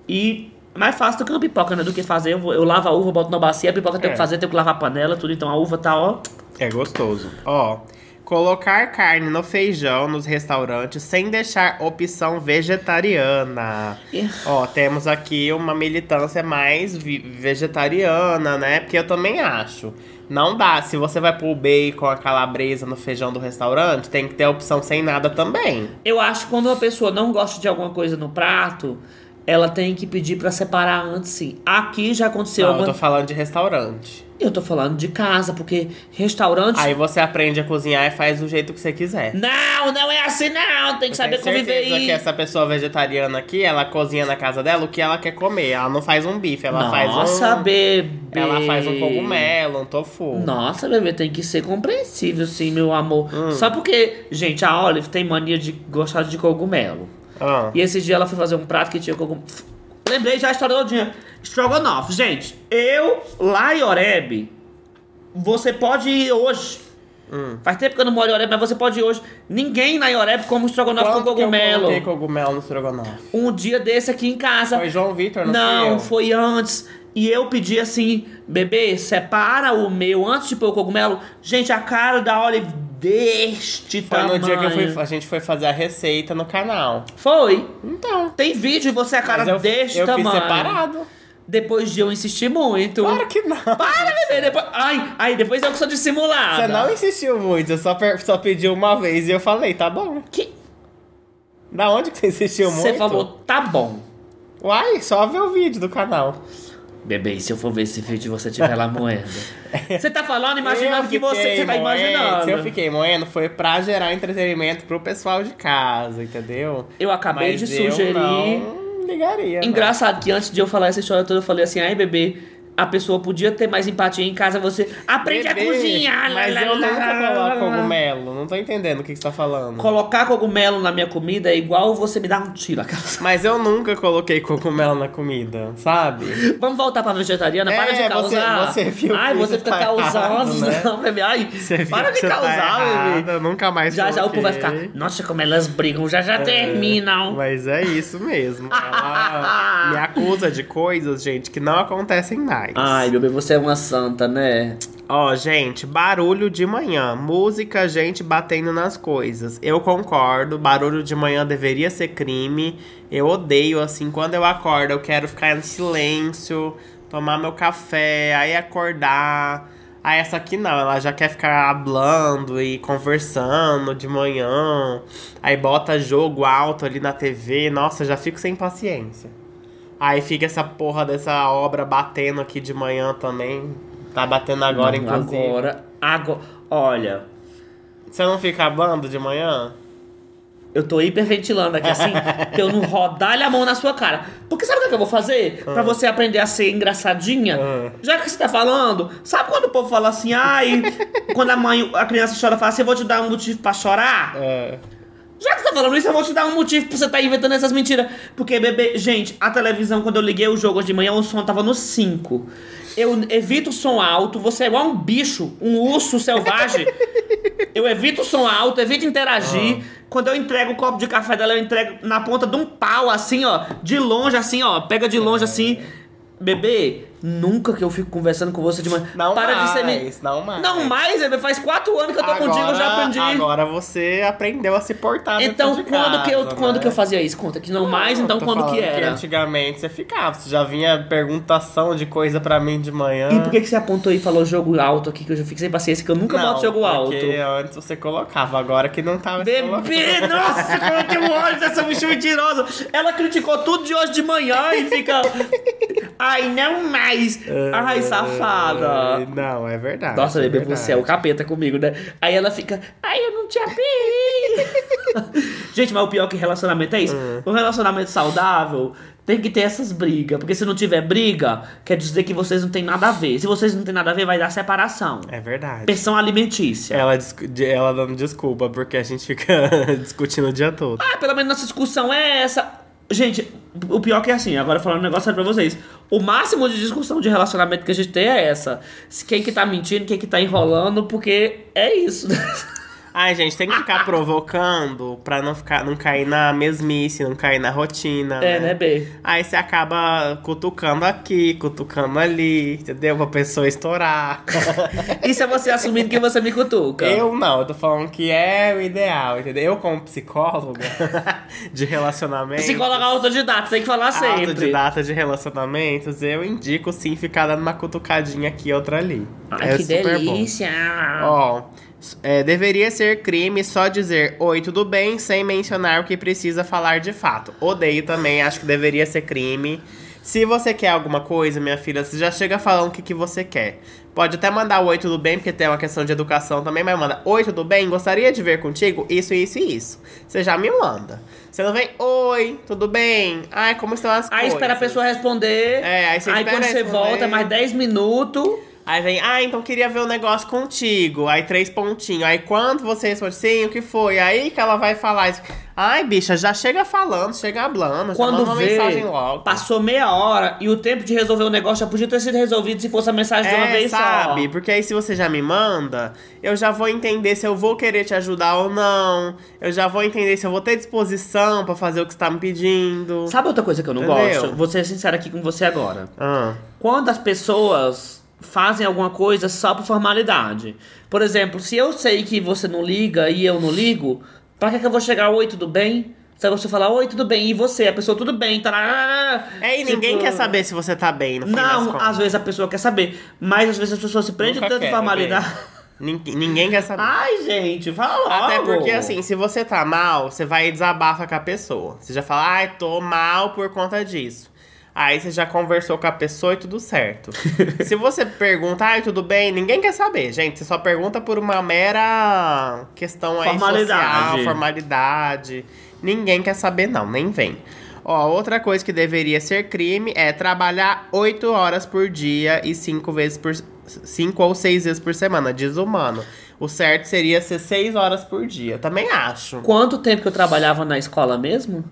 [0.07, 1.83] e mais fácil do que uma pipoca, né?
[1.83, 2.33] Do que fazer.
[2.33, 4.13] Eu, eu lavo a uva, boto na bacia, a pipoca tem É.
[4.13, 5.31] que fazer, tem que lavar a panela, tudo.
[5.33, 6.19] Então a uva tá, ó.
[6.59, 7.29] É gostoso.
[7.45, 7.79] Ó,
[8.23, 13.97] colocar carne no feijão nos restaurantes sem deixar opção vegetariana.
[14.13, 14.27] É.
[14.45, 18.79] Ó, temos aqui uma militância mais vegetariana, né?
[18.81, 19.93] Porque eu também acho.
[20.29, 20.81] Não dá.
[20.81, 24.45] Se você vai pôr o bacon, a calabresa no feijão do restaurante, tem que ter
[24.45, 25.89] a opção sem nada também.
[26.03, 28.97] Eu acho que quando uma pessoa não gosta de alguma coisa no prato,
[29.45, 31.57] ela tem que pedir pra separar antes, sim.
[31.65, 32.93] Aqui já aconteceu Não, eu alguma...
[32.93, 34.24] tô falando de restaurante.
[34.37, 36.77] Eu tô falando de casa, porque restaurante.
[36.79, 39.33] Aí você aprende a cozinhar e faz do jeito que você quiser.
[39.33, 40.99] Não, não é assim não.
[40.99, 42.05] Tem que Eu saber tenho conviver aí.
[42.05, 45.69] que essa pessoa vegetariana aqui, ela cozinha na casa dela o que ela quer comer.
[45.69, 47.15] Ela não faz um bife, ela faz um...
[47.15, 48.09] Nossa, bebê.
[48.33, 50.37] Ela faz um cogumelo, um tofu.
[50.45, 53.33] Nossa, bebê, tem que ser compreensível, sim, meu amor.
[53.33, 53.51] Hum.
[53.51, 57.07] Só porque, gente, a Olive tem mania de gostar de cogumelo.
[57.39, 59.45] Ah, E esse dia ela foi fazer um prato que tinha cogumelo.
[60.07, 61.13] Lembrei já a história todinha.
[61.45, 62.11] Strogonoff.
[62.13, 64.51] Gente, eu lá em Oreb,
[65.33, 66.79] você pode ir hoje.
[67.31, 67.57] Hum.
[67.63, 69.21] Faz tempo que eu não moro em Oreb, mas você pode ir hoje.
[69.49, 72.01] Ninguém em Oreb come estrogonofe com que eu cogumelo.
[72.01, 73.11] cogumelo no estrogonofe?
[73.33, 74.77] Um dia desse aqui em casa.
[74.77, 75.99] Foi João Vitor, não, Não, eu.
[75.99, 76.87] foi antes.
[77.15, 81.19] E eu pedi assim, bebê, separa o meu antes de pôr o cogumelo.
[81.41, 82.67] Gente, a cara da Olive
[82.99, 84.39] deste Foi tamanho.
[84.39, 87.05] no dia que eu fui- a gente foi fazer a receita no canal.
[87.15, 87.65] Foi.
[87.83, 88.29] Então.
[88.31, 90.29] Tem vídeo e você a cara Mas eu, deste eu tamanho.
[90.29, 90.99] fiz separado.
[91.47, 93.03] Depois de eu insistir muito.
[93.03, 93.55] Claro que não.
[93.57, 94.41] Para, bebê.
[94.41, 94.65] Depois...
[94.73, 96.63] Ai, ai, depois eu que sou dissimulada.
[96.63, 99.89] Você não insistiu muito, eu só, per- só pedi uma vez e eu falei, tá
[99.89, 100.23] bom.
[100.31, 100.51] Que...
[101.71, 102.81] Da onde que você insistiu muito?
[102.81, 103.99] Você falou, tá bom.
[104.63, 106.41] Uai, só ver o vídeo do canal.
[107.03, 109.23] Bebê, se eu for ver esse vídeo e você tiver lá moendo?
[109.89, 111.81] Você tá falando, imaginando que você, você tá moendo.
[111.99, 112.43] imaginando.
[112.45, 116.87] Se eu fiquei moendo, foi pra gerar entretenimento pro pessoal de casa, entendeu?
[116.97, 118.13] Eu acabei Mas de eu sugerir.
[118.13, 119.61] não ligaria.
[119.61, 119.67] não.
[119.67, 122.37] Engraçado que antes de eu falar essa história toda, eu falei assim, ai bebê,
[122.77, 126.33] a pessoa podia ter mais empatia em casa, você aprende Bebê, a cozinhar.
[126.33, 128.33] Mas lá, eu lá, nunca lá, coloco cogumelo.
[128.35, 129.77] Não tô entendendo o que que você tá falando.
[129.77, 132.81] Colocar cogumelo na minha comida é igual você me dar um tiro.
[132.81, 136.25] aquelas- Mas eu nunca coloquei cogumelo na comida, sabe?
[136.59, 137.71] Vamos voltar pra vegetariana?
[137.71, 138.67] Para É, de causar.
[138.67, 140.17] você- você viu Ai, você fica tá causando.
[140.17, 140.81] errado, né?
[140.83, 141.21] Não, bebê.
[141.21, 142.91] Ai, Você para de tá causar, bebê.
[143.11, 144.69] errada, Eu nunca mais Já já o povo vai ficar.
[144.69, 144.91] coloquei.
[144.93, 147.33] Nossa, como elas brigam, já já terminam.
[147.33, 148.69] Mas é isso mesmo.
[148.71, 152.64] Ela me acusa de coisas, gente, que não acontecem mais.
[152.73, 154.77] Ai, bebê, você é uma santa, né?
[155.07, 157.15] Ó, gente, barulho de manhã.
[157.15, 159.59] Música, gente batendo nas coisas.
[159.61, 162.79] Eu concordo, barulho de manhã deveria ser crime.
[163.11, 166.75] Eu odeio, assim, quando eu acordo, eu quero ficar em silêncio,
[167.07, 169.71] tomar meu café, aí acordar.
[170.03, 175.01] Aí essa aqui não, ela já quer ficar hablando e conversando de manhã.
[175.41, 177.69] Aí bota jogo alto ali na TV.
[177.69, 179.44] Nossa, já fico sem paciência.
[180.05, 183.75] Aí fica essa porra dessa obra batendo aqui de manhã também.
[184.13, 185.47] Tá batendo agora, Não, inclusive.
[185.47, 186.39] Agora, agora.
[186.69, 187.23] Olha,
[188.11, 189.73] Você não fica hablando de manhã?
[190.75, 192.11] eu tô hiperventilando aqui assim,
[192.51, 194.25] pra eu não rodar a mão na sua cara.
[194.47, 195.63] Porque sabe o que eu vou fazer?
[195.63, 197.57] Pra você aprender a ser engraçadinha?
[197.59, 197.91] Ah.
[198.03, 200.83] Já que você tá falando, sabe quando o povo fala assim, ai,
[201.33, 203.73] quando a mãe, a criança chora, fala assim, eu vou te dar um motivo pra
[203.73, 204.35] chorar?
[204.35, 204.77] É.
[205.39, 207.21] Já que você tá falando isso, eu vou te dar um motivo pra você tá
[207.21, 208.07] inventando essas mentiras.
[208.35, 211.43] Porque, bebê, gente, a televisão, quando eu liguei o jogo hoje de manhã, o som
[211.43, 212.47] tava no 5.
[212.95, 216.87] Eu evito o som alto, você é igual um bicho, um urso selvagem.
[217.75, 219.83] eu evito o som alto, evito interagir.
[220.09, 223.09] Quando eu entrego o copo de café dela, eu entrego na ponta de um pau,
[223.09, 225.79] assim, ó, de longe, assim, ó, pega de longe, assim.
[226.39, 229.07] Bebê, nunca que eu fico conversando com você de manhã.
[229.15, 230.13] Não Para mais, de ser me...
[230.21, 230.61] não mais.
[230.61, 233.19] Não mais, faz quatro anos que eu tô contigo, eu já aprendi.
[233.19, 236.81] Agora você aprendeu a se portar Então, quando, que, eu, casa, quando né?
[236.81, 237.35] que eu fazia isso?
[237.35, 239.09] Conta que não mais, então quando que era?
[239.09, 243.29] antigamente você ficava, você já vinha perguntação de coisa pra mim de manhã.
[243.31, 245.57] E por que, que você apontou e falou jogo alto aqui, que eu já fiquei
[245.57, 247.11] sem paciência, que eu nunca não, boto jogo alto?
[247.11, 249.81] Porque antes você colocava, agora que não tava colocando.
[249.81, 252.65] Bebê, nossa, como eu tenho ódio dessa bicha mentirosa.
[252.93, 255.21] Ela criticou tudo de hoje de manhã e fica.
[256.19, 257.14] Ai, não mais.
[257.73, 259.21] Ai, safada.
[259.21, 260.17] É, Não, é verdade.
[260.17, 260.79] Nossa, é bebê, verdade.
[260.79, 261.93] você é o capeta comigo, né?
[262.21, 263.75] Aí ela fica, ai, eu não te amei.
[265.73, 267.15] Gente, mas o pior que relacionamento é isso.
[267.15, 267.41] Hum.
[267.45, 268.93] Um relacionamento saudável
[269.25, 270.37] tem que ter essas brigas.
[270.37, 273.39] Porque se não tiver briga, quer dizer que vocês não têm nada a ver.
[273.39, 275.21] Se vocês não têm nada a ver, vai dar separação.
[275.29, 275.85] É verdade.
[275.85, 276.95] Pensão alimentícia.
[276.95, 277.17] Ela,
[277.59, 281.01] ela dando desculpa, porque a gente fica discutindo o dia todo.
[281.01, 282.71] Ah, pelo menos nossa discussão é essa.
[283.09, 283.51] Gente,
[283.89, 285.77] o pior que é assim, agora falando um negócio pra vocês.
[286.09, 288.79] O máximo de discussão de relacionamento que a gente tem é essa.
[289.27, 292.27] Quem que tá mentindo, quem que tá enrolando, porque é isso.
[293.17, 297.59] Ai, gente, tem que ficar provocando pra não, ficar, não cair na mesmice, não cair
[297.59, 298.43] na rotina.
[298.43, 299.07] É, né, B?
[299.23, 303.15] Aí você acaba cutucando aqui, cutucando ali, entendeu?
[303.15, 304.43] Pra pessoa estourar.
[305.23, 307.05] Isso é você assumindo que você me cutuca.
[307.05, 309.63] Eu não, eu tô falando que é o ideal, entendeu?
[309.63, 310.83] Eu, como psicóloga
[311.71, 312.63] de relacionamento.
[312.63, 314.41] Psicóloga autodidata, tem que falar sempre.
[314.41, 319.25] Autodidata de relacionamentos, eu indico sim ficar dando uma cutucadinha aqui outra ali.
[319.49, 320.33] Ai, é que super bom.
[320.33, 320.69] delícia.
[321.23, 321.63] Ó,
[322.21, 326.99] é, deveria ser crime só dizer oi, tudo bem, sem mencionar o que precisa falar
[326.99, 327.53] de fato.
[327.59, 329.81] Odeio também, acho que deveria ser crime.
[330.21, 333.43] Se você quer alguma coisa, minha filha, você já chega falando o que, que você
[333.43, 333.79] quer.
[334.15, 337.21] Pode até mandar oi, tudo bem, porque tem uma questão de educação também, mas manda
[337.25, 337.87] oi, tudo bem?
[337.87, 340.01] Gostaria de ver contigo isso, isso e isso.
[340.27, 341.21] Você já me manda.
[341.51, 343.43] Você não vem, oi, tudo bem?
[343.51, 344.53] Ai, como estão as Aí coisas?
[344.53, 345.83] espera a pessoa responder.
[345.83, 346.91] É, aí você Aí quando você responder.
[346.91, 348.47] volta, mais 10 minutos.
[348.85, 351.27] Aí vem, ah, então queria ver o um negócio contigo.
[351.27, 352.23] Aí três pontinhos.
[352.23, 354.19] Aí quando você responde, sim, o que foi?
[354.19, 355.41] Aí que ela vai falar isso.
[355.75, 359.43] Ai, bicha, já chega falando, chega hablando, Quando já vê, mensagem logo.
[359.43, 362.79] passou meia hora e o tempo de resolver o negócio já podia ter sido resolvido
[362.81, 364.43] se fosse a mensagem de uma É, vez sabe?
[364.43, 364.49] só.
[364.49, 368.05] Porque aí se você já me manda, eu já vou entender se eu vou querer
[368.05, 369.35] te ajudar ou não.
[369.59, 372.29] Eu já vou entender se eu vou ter disposição pra fazer o que você tá
[372.29, 373.27] me pedindo.
[373.27, 374.41] Sabe outra coisa que eu não Entendeu?
[374.43, 374.55] gosto?
[374.55, 376.07] Vou ser sincero aqui com você agora.
[376.17, 380.75] Ah, Quando as pessoas fazem alguma coisa só por formalidade.
[381.09, 384.23] Por exemplo, se eu sei que você não liga e eu não ligo,
[384.59, 386.15] pra que, que eu vou chegar, oi, tudo bem?
[386.37, 387.87] Se você falar, oi, tudo bem, e você?
[387.87, 389.47] A pessoa, tudo bem, tarará.
[389.61, 392.39] É, e ninguém Tipo, quer saber se você tá bem, no Não, às vezes a
[392.39, 395.45] pessoa quer saber, mas às vezes as pessoas se prendem Nunca tanto em formalidade.
[395.97, 397.03] Ninguém, ninguém quer saber.
[397.03, 398.45] Ai, gente, fala.
[398.45, 401.97] Até porque, assim, se você tá mal, você vai e desabafa com a pessoa.
[402.01, 404.51] Você já fala, ai, tô mal por conta disso.
[404.95, 407.29] Aí você já conversou com a pessoa e tudo certo.
[407.83, 409.51] se você pergunta, ai, tudo bem?
[409.51, 410.57] Ninguém quer saber, gente.
[410.57, 414.29] Você só pergunta por uma mera questão aí Formalidade.
[414.29, 415.65] social, formalidade.
[416.01, 417.57] Ninguém quer saber, não, nem vem.
[418.05, 423.11] Ó, outra coisa que deveria ser crime é trabalhar 8 horas por dia e 5
[423.11, 423.53] vezes por.
[423.85, 426.23] 5 ou 6 vezes por semana, desumano.
[426.57, 428.77] O certo seria ser 6 horas por dia.
[428.77, 429.59] Também acho.
[429.59, 431.83] Quanto tempo que eu trabalhava na escola mesmo?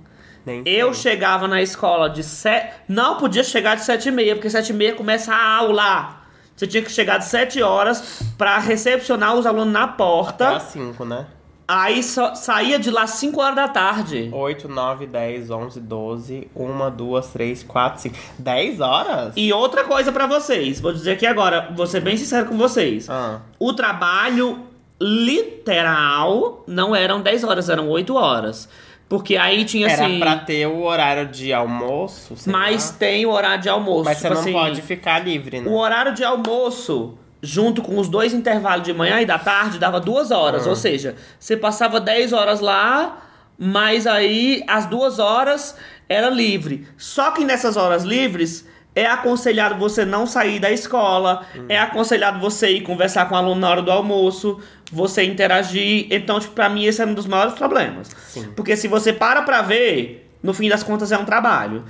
[0.65, 2.73] Eu chegava na escola de sete.
[2.87, 6.17] Não podia chegar de sete e meia, porque sete e meia começa a aula.
[6.55, 10.55] Você tinha que chegar de sete horas pra recepcionar os alunos na Até porta.
[10.57, 11.25] às 5, né?
[11.65, 14.29] Aí só, saía de lá 5 horas da tarde.
[14.33, 18.15] 8, 9, 10, 11, 12, 1, 2, 3, 4, 5.
[18.37, 19.33] 10 horas?
[19.37, 23.09] E outra coisa pra vocês, vou dizer aqui agora, vou ser bem sincero com vocês.
[23.09, 24.59] Ah, O trabalho
[24.99, 28.67] literal não eram 10 horas, eram 8 horas.
[29.09, 30.19] Porque aí tinha era assim.
[30.19, 32.97] pra ter o horário de almoço, Mas lá.
[32.97, 34.05] tem o horário de almoço.
[34.05, 35.69] Mas você tipo não assim, pode ficar livre, né?
[35.69, 39.99] O horário de almoço, junto com os dois intervalos de manhã e da tarde, dava
[39.99, 40.65] duas horas.
[40.65, 40.69] Ah.
[40.69, 43.21] Ou seja, você passava 10 horas lá,
[43.57, 45.77] mas aí as duas horas
[46.09, 46.87] era livre.
[46.97, 48.67] Só que nessas horas livres.
[48.95, 51.65] É aconselhado você não sair da escola, Hum.
[51.67, 54.59] é aconselhado você ir conversar com o aluno na hora do almoço,
[54.91, 56.07] você interagir.
[56.11, 58.09] Então, tipo, pra mim esse é um dos maiores problemas.
[58.27, 58.49] Sim.
[58.55, 61.83] Porque se você para pra ver, no fim das contas é um trabalho.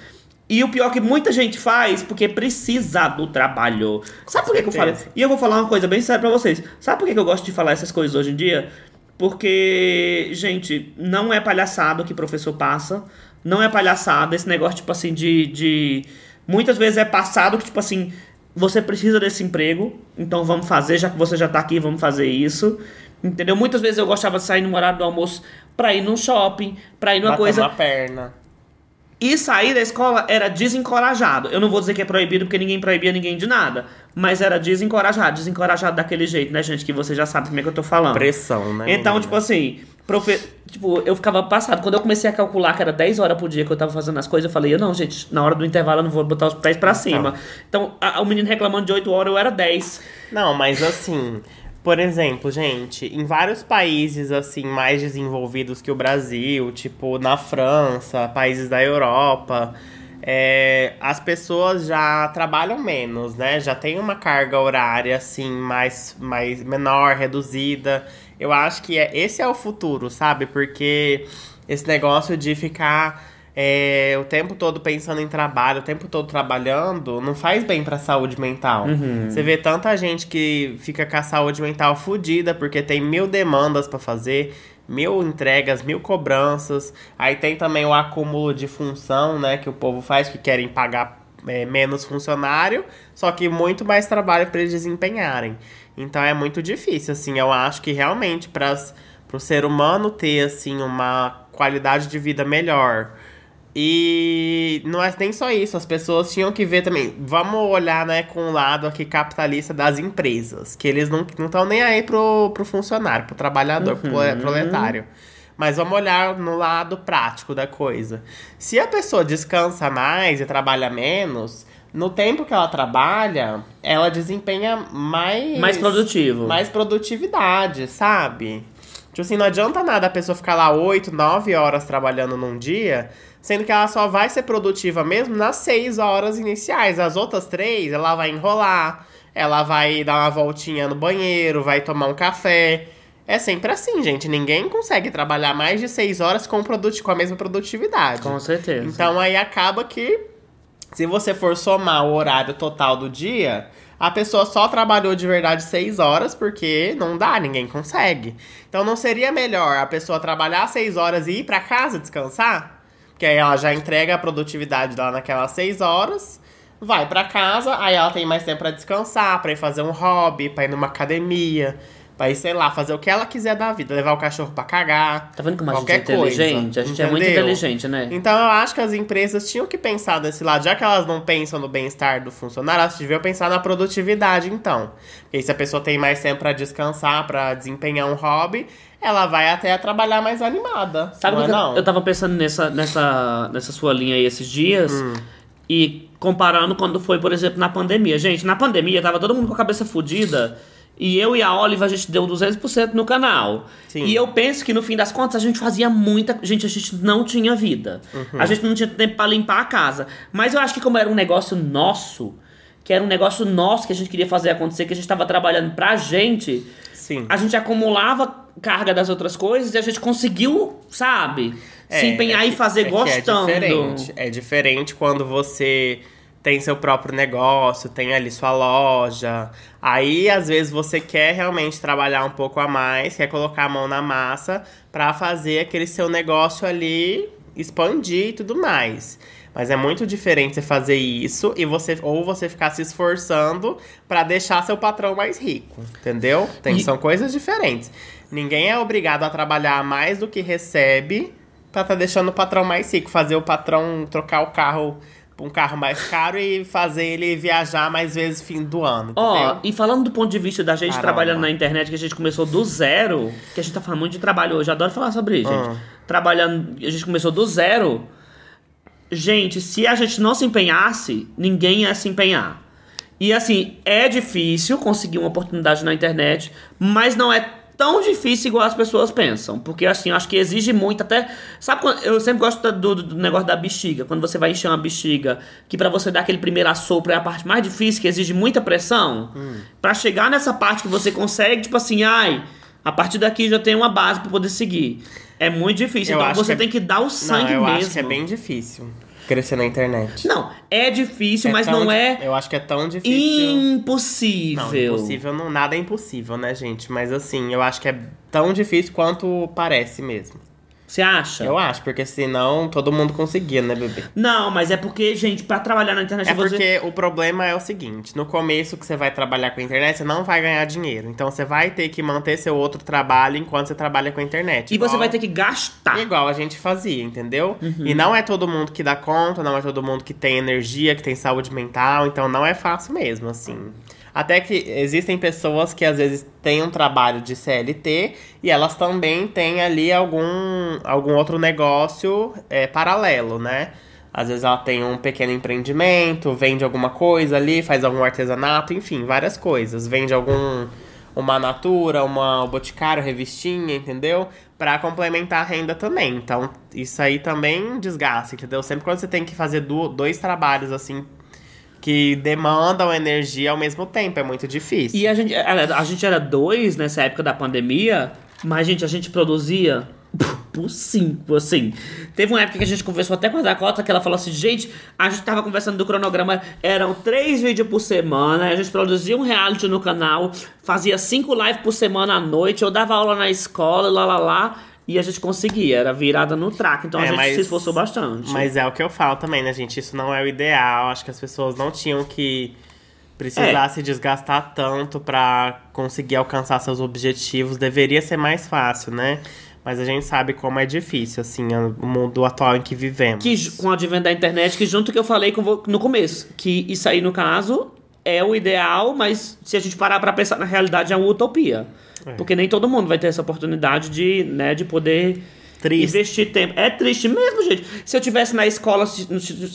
[0.50, 4.02] E o pior que muita gente faz porque precisa do trabalho.
[4.28, 4.86] Sabe por que, que eu falo?
[4.92, 5.12] certeza.
[5.16, 6.62] E eu vou falar uma coisa bem séria pra vocês.
[6.80, 8.70] Sabe por que, que eu gosto de falar essas coisas hoje em dia?
[9.18, 13.04] Porque, gente, não é palhaçada o que o professor passa.
[13.44, 15.48] Não é palhaçada esse negócio, tipo assim, de.
[15.48, 16.06] de...
[16.48, 18.12] Muitas vezes é passado que, tipo assim,
[18.56, 22.28] você precisa desse emprego, então vamos fazer, já que você já tá aqui, vamos fazer
[22.28, 22.80] isso.
[23.24, 23.56] Entendeu?
[23.56, 25.42] Muitas vezes eu gostava de sair no horário do almoço
[25.78, 27.62] pra ir num shopping, pra ir numa Bater coisa.
[27.62, 28.34] uma perna.
[29.22, 31.48] E sair da escola era desencorajado.
[31.48, 33.86] Eu não vou dizer que é proibido, porque ninguém proibia ninguém de nada.
[34.14, 35.38] Mas era desencorajado.
[35.38, 36.84] Desencorajado daquele jeito, né, gente?
[36.84, 38.16] Que você já sabe como é que eu tô falando.
[38.16, 38.92] Pressão, né?
[38.92, 39.22] Então, menina?
[39.22, 40.40] tipo assim, profe...
[40.70, 41.82] tipo, eu ficava passado.
[41.82, 44.20] Quando eu comecei a calcular que era 10 horas por dia que eu tava fazendo
[44.20, 46.54] as coisas, eu falei, não, gente, na hora do intervalo eu não vou botar os
[46.56, 47.34] pés pra cima.
[47.68, 50.02] Então, a- o menino reclamando de 8 horas, eu era 10.
[50.32, 51.42] Não, mas assim,
[51.84, 58.28] por exemplo, gente, em vários países assim mais desenvolvidos que o Brasil, tipo na França,
[58.28, 59.74] países da Europa,
[60.26, 63.60] é, as pessoas já trabalham menos, né?
[63.60, 68.06] Já tem uma carga horária assim mais, mais menor, reduzida.
[68.44, 70.46] Eu acho que é, esse é o futuro, sabe?
[70.46, 71.26] Porque
[71.66, 73.24] esse negócio de ficar
[73.56, 77.98] é, o tempo todo pensando em trabalho, o tempo todo trabalhando, não faz bem pra
[77.98, 78.86] saúde mental.
[79.30, 83.88] Você vê tanta gente que fica com a saúde mental fodida porque tem mil demandas
[83.88, 84.54] pra fazer,
[84.90, 86.94] mil entregas, mil cobranças.
[87.18, 91.24] Aí tem também o acúmulo de função, né, que o povo faz, que querem pagar
[91.48, 95.58] é, menos funcionário, só que muito mais trabalho pra eles desempenharem.
[95.96, 98.76] Então é muito difícil, assim, eu acho que realmente para
[99.32, 103.12] o ser humano ter, assim, uma qualidade de vida melhor,
[103.76, 107.16] e não é nem só isso, as pessoas tinham que ver também.
[107.20, 111.82] Vamos olhar, né, com o lado aqui capitalista das empresas, que eles não estão nem
[111.82, 114.40] aí pro, pro funcionário, pro trabalhador, pro Uhum.
[114.40, 115.06] proletário.
[115.58, 118.24] Mas vamos olhar no lado prático da coisa.
[118.58, 124.88] Se a pessoa descansa mais e trabalha menos, no tempo que ela trabalha, ela desempenha
[124.92, 125.60] mais.
[125.60, 126.48] Mais produtivo.
[126.48, 128.66] Mais produtividade, sabe?
[129.14, 133.12] Tipo assim, não adianta nada a pessoa ficar lá 8, 9 horas trabalhando num dia,
[133.40, 137.00] sendo que ela só vai ser produtiva mesmo nas 6 horas iniciais.
[137.00, 142.08] As outras três, ela vai enrolar, ela vai dar uma voltinha no banheiro, vai tomar
[142.08, 142.88] um café.
[143.28, 144.28] É sempre assim, gente.
[144.28, 148.24] Ninguém consegue trabalhar mais de 6 horas com, com a mesma produtividade.
[148.24, 148.88] Com certeza.
[148.88, 150.20] Então aí acaba que,
[150.94, 153.68] se você for somar o horário total do dia,
[154.00, 158.36] a pessoa só trabalhou de verdade seis horas porque não dá, ninguém consegue.
[158.70, 162.84] Então não seria melhor a pessoa trabalhar seis horas e ir para casa descansar?
[163.10, 166.42] Porque aí ela já entrega a produtividade dela naquelas seis horas,
[166.82, 170.50] vai para casa, aí ela tem mais tempo para descansar, para ir fazer um hobby,
[170.50, 171.80] para ir numa academia.
[172.16, 173.96] Pra ir, sei lá, fazer o que ela quiser da vida.
[173.96, 175.32] Levar o cachorro pra cagar.
[175.36, 176.80] Tá vendo como a gente é qualquer coisa, inteligente?
[176.80, 177.42] a gente é muito entendeu?
[177.42, 178.08] inteligente, né?
[178.12, 181.22] Então eu acho que as empresas tinham que pensar desse lado, já que elas não
[181.22, 184.92] pensam no bem-estar do funcionário, elas deviam pensar na produtividade, então.
[185.24, 188.68] Porque se a pessoa tem mais tempo pra descansar, pra desempenhar um hobby,
[189.02, 191.12] ela vai até trabalhar mais animada.
[191.20, 191.76] Sabe não é, eu- não?
[191.78, 195.14] eu tava pensando nessa, nessa, nessa sua linha aí esses dias Hum.
[195.68, 198.18] e comparando quando foi, por exemplo, na pandemia.
[198.20, 200.58] Gente, na pandemia tava todo mundo com a cabeça fodida
[201.00, 203.68] e eu e a Oliva a gente deu 200% no canal.
[203.88, 204.06] Sim.
[204.06, 206.38] E eu penso que no fim das contas a gente fazia muita.
[206.44, 208.02] Gente, a gente não tinha vida.
[208.14, 208.26] Uhum.
[208.40, 210.08] A gente não tinha tempo pra limpar a casa.
[210.32, 212.36] Mas eu acho que como era um negócio nosso.
[212.84, 215.26] Que era um negócio nosso que a gente queria fazer acontecer, que a gente tava
[215.26, 217.26] trabalhando pra gente Sim.
[217.30, 221.54] a gente acumulava carga das outras coisas e a gente conseguu, sabe?
[221.90, 223.50] se É, empenhar é e que- fazer é que gostando.
[223.50, 224.14] É diferente.
[224.16, 226.00] É diferente quando você
[226.44, 229.50] tem seu próprio negócio, tem ali sua loja.
[229.82, 233.88] Aí, às vezes, você quer realmente trabalhar um pouco a mais, quer colocar a mão
[233.88, 239.18] na massa pra fazer aquele seu negócio ali expandir e tudo mais.
[239.56, 243.78] Mas é muito diferente você fazer isso e você ou você ficar se esforçando
[244.08, 246.50] pra deixar seu patrão mais rico, entendeu?
[246.62, 247.92] Tem, E- São coisas diferentes.
[248.32, 251.32] Ninguém é obrigado a trabalhar mais do que recebe
[251.72, 254.98] pra tá deixando o patrão mais rico, fazer o patrão trocar o carro
[255.40, 259.60] um carro mais caro e fazer ele viajar mais vezes fim do ano, Ó, entendeu?
[259.64, 261.02] e falando do ponto de vista da gente Caramba.
[261.02, 264.14] trabalhando na internet, que a gente começou do zero, que a gente tá falando muito
[264.14, 265.70] de trabalho hoje, adoro falar sobre isso, gente.
[265.70, 265.78] Ah.
[266.06, 268.08] Trabalhando, a gente começou do zero.
[269.12, 272.62] Gente, se a gente não se empenhasse, ninguém ia se empenhar.
[273.20, 278.64] E assim, é difícil conseguir uma oportunidade na internet, mas não é tão difícil igual
[278.66, 279.58] as pessoas pensam.
[279.60, 281.30] Porque assim, eu acho que exige muito até.
[281.60, 282.04] Sabe quando.
[282.04, 284.06] Eu sempre gosto do, do- do negócio da bexiga.
[284.06, 287.22] Quando você vai encher uma bexiga, que pra você dar aquele primeiro assopro é a
[287.22, 289.32] parte mais difícil, que exige muita pressão.
[289.82, 292.44] Pra chegar nessa parte que você consegue, tipo assim, ai,
[292.86, 295.02] a partir daqui já tem uma base pra poder seguir.
[295.40, 296.16] É muito difícil.
[296.16, 297.78] Eu então você que é- tem que dar o Não, sangue eu mesmo.
[297.78, 298.90] acho que é bem difícil
[299.28, 300.28] crescer na internet.
[300.28, 303.52] Não, é difícil, É mas não di- é Eu acho que é tão difícil.
[303.78, 304.64] impossível.
[304.66, 306.92] Não, impossível não, nada é impossível, né, gente?
[306.92, 308.00] Mas assim, eu acho que é
[308.32, 310.40] tão difícil quanto parece mesmo.
[310.94, 311.44] Você acha?
[311.44, 314.04] Eu acho, porque senão todo mundo conseguia, né, bebê?
[314.14, 316.50] Não, mas é porque, gente, pra trabalhar na internet É você.
[316.50, 319.98] porque o problema é o seguinte: no começo que você vai trabalhar com a internet,
[319.98, 321.10] você não vai ganhar dinheiro.
[321.10, 324.72] Então você vai ter que manter seu outro trabalho enquanto você trabalha com a internet.
[324.72, 326.00] E você Igual- vai ter que gastar.
[326.00, 327.58] Igual a gente fazia, entendeu?
[327.60, 327.74] Uhum.
[327.88, 330.94] E não é todo mundo que dá conta, não é todo mundo que tem energia,
[330.94, 333.72] que tem saúde mental, então não é fácil mesmo, assim.
[334.16, 339.28] Até que existem pessoas que às vezes têm um trabalho de CLT e elas também
[339.28, 340.22] têm ali algum,
[340.84, 343.72] algum outro negócio é, paralelo, né?
[344.14, 349.06] Às vezes ela tem um pequeno empreendimento, vende alguma coisa ali, faz algum artesanato, enfim,
[349.06, 349.88] várias coisas.
[349.88, 350.68] Vende algum
[351.16, 354.28] uma natura, uma um boticário, revistinha, entendeu?
[354.58, 356.16] Pra complementar a renda também.
[356.16, 358.62] Então, isso aí também desgasta, entendeu?
[358.62, 361.06] Sempre quando você tem que fazer du- dois trabalhos assim
[361.82, 364.98] que demandam energia ao mesmo tempo, é muito difícil.
[365.00, 368.88] E a gente, a, a gente era dois nessa época da pandemia, mas, gente, a
[368.88, 369.88] gente produzia
[370.52, 371.74] por cinco, assim.
[372.16, 374.32] Teve uma época que a gente conversou até com a Dakota, que ela falou assim,
[374.32, 379.18] gente, a gente tava conversando do cronograma, eram três vídeos por semana, a gente produzia
[379.18, 383.30] um reality no canal, fazia cinco lives por semana à noite, eu dava aula na
[383.32, 387.08] escola, lá, lá, lá, e a gente conseguia, era virada no track, então a É,
[387.08, 388.30] gente mas- se esforçou bastante.
[388.32, 389.80] Mas é o que eu falo também, né, gente?
[389.80, 390.90] Isso não é o ideal.
[390.90, 392.54] Acho que as pessoas não tinham que
[393.18, 393.70] precisar É.
[393.70, 397.56] se desgastar tanto pra conseguir alcançar seus objetivos.
[397.58, 399.20] Deveria ser mais fácil, né?
[399.64, 401.48] Mas a gente sabe como é difícil, assim,
[401.82, 403.24] o mundo atual em que vivemos.
[403.24, 406.66] Que, com o advento da internet, que junto que eu falei com no começo, que
[406.68, 407.72] isso aí, no caso,
[408.04, 411.66] é o ideal, mas se a gente parar pra pensar na realidade, é uma utopia.
[412.06, 412.12] É.
[412.14, 415.24] Porque nem todo mundo vai ter essa oportunidade de, né, de poder
[415.64, 415.84] Triste.
[415.86, 416.54] investir tempo.
[416.60, 417.66] É triste mesmo, gente.
[417.86, 419.08] Se eu tivesse na escola, se,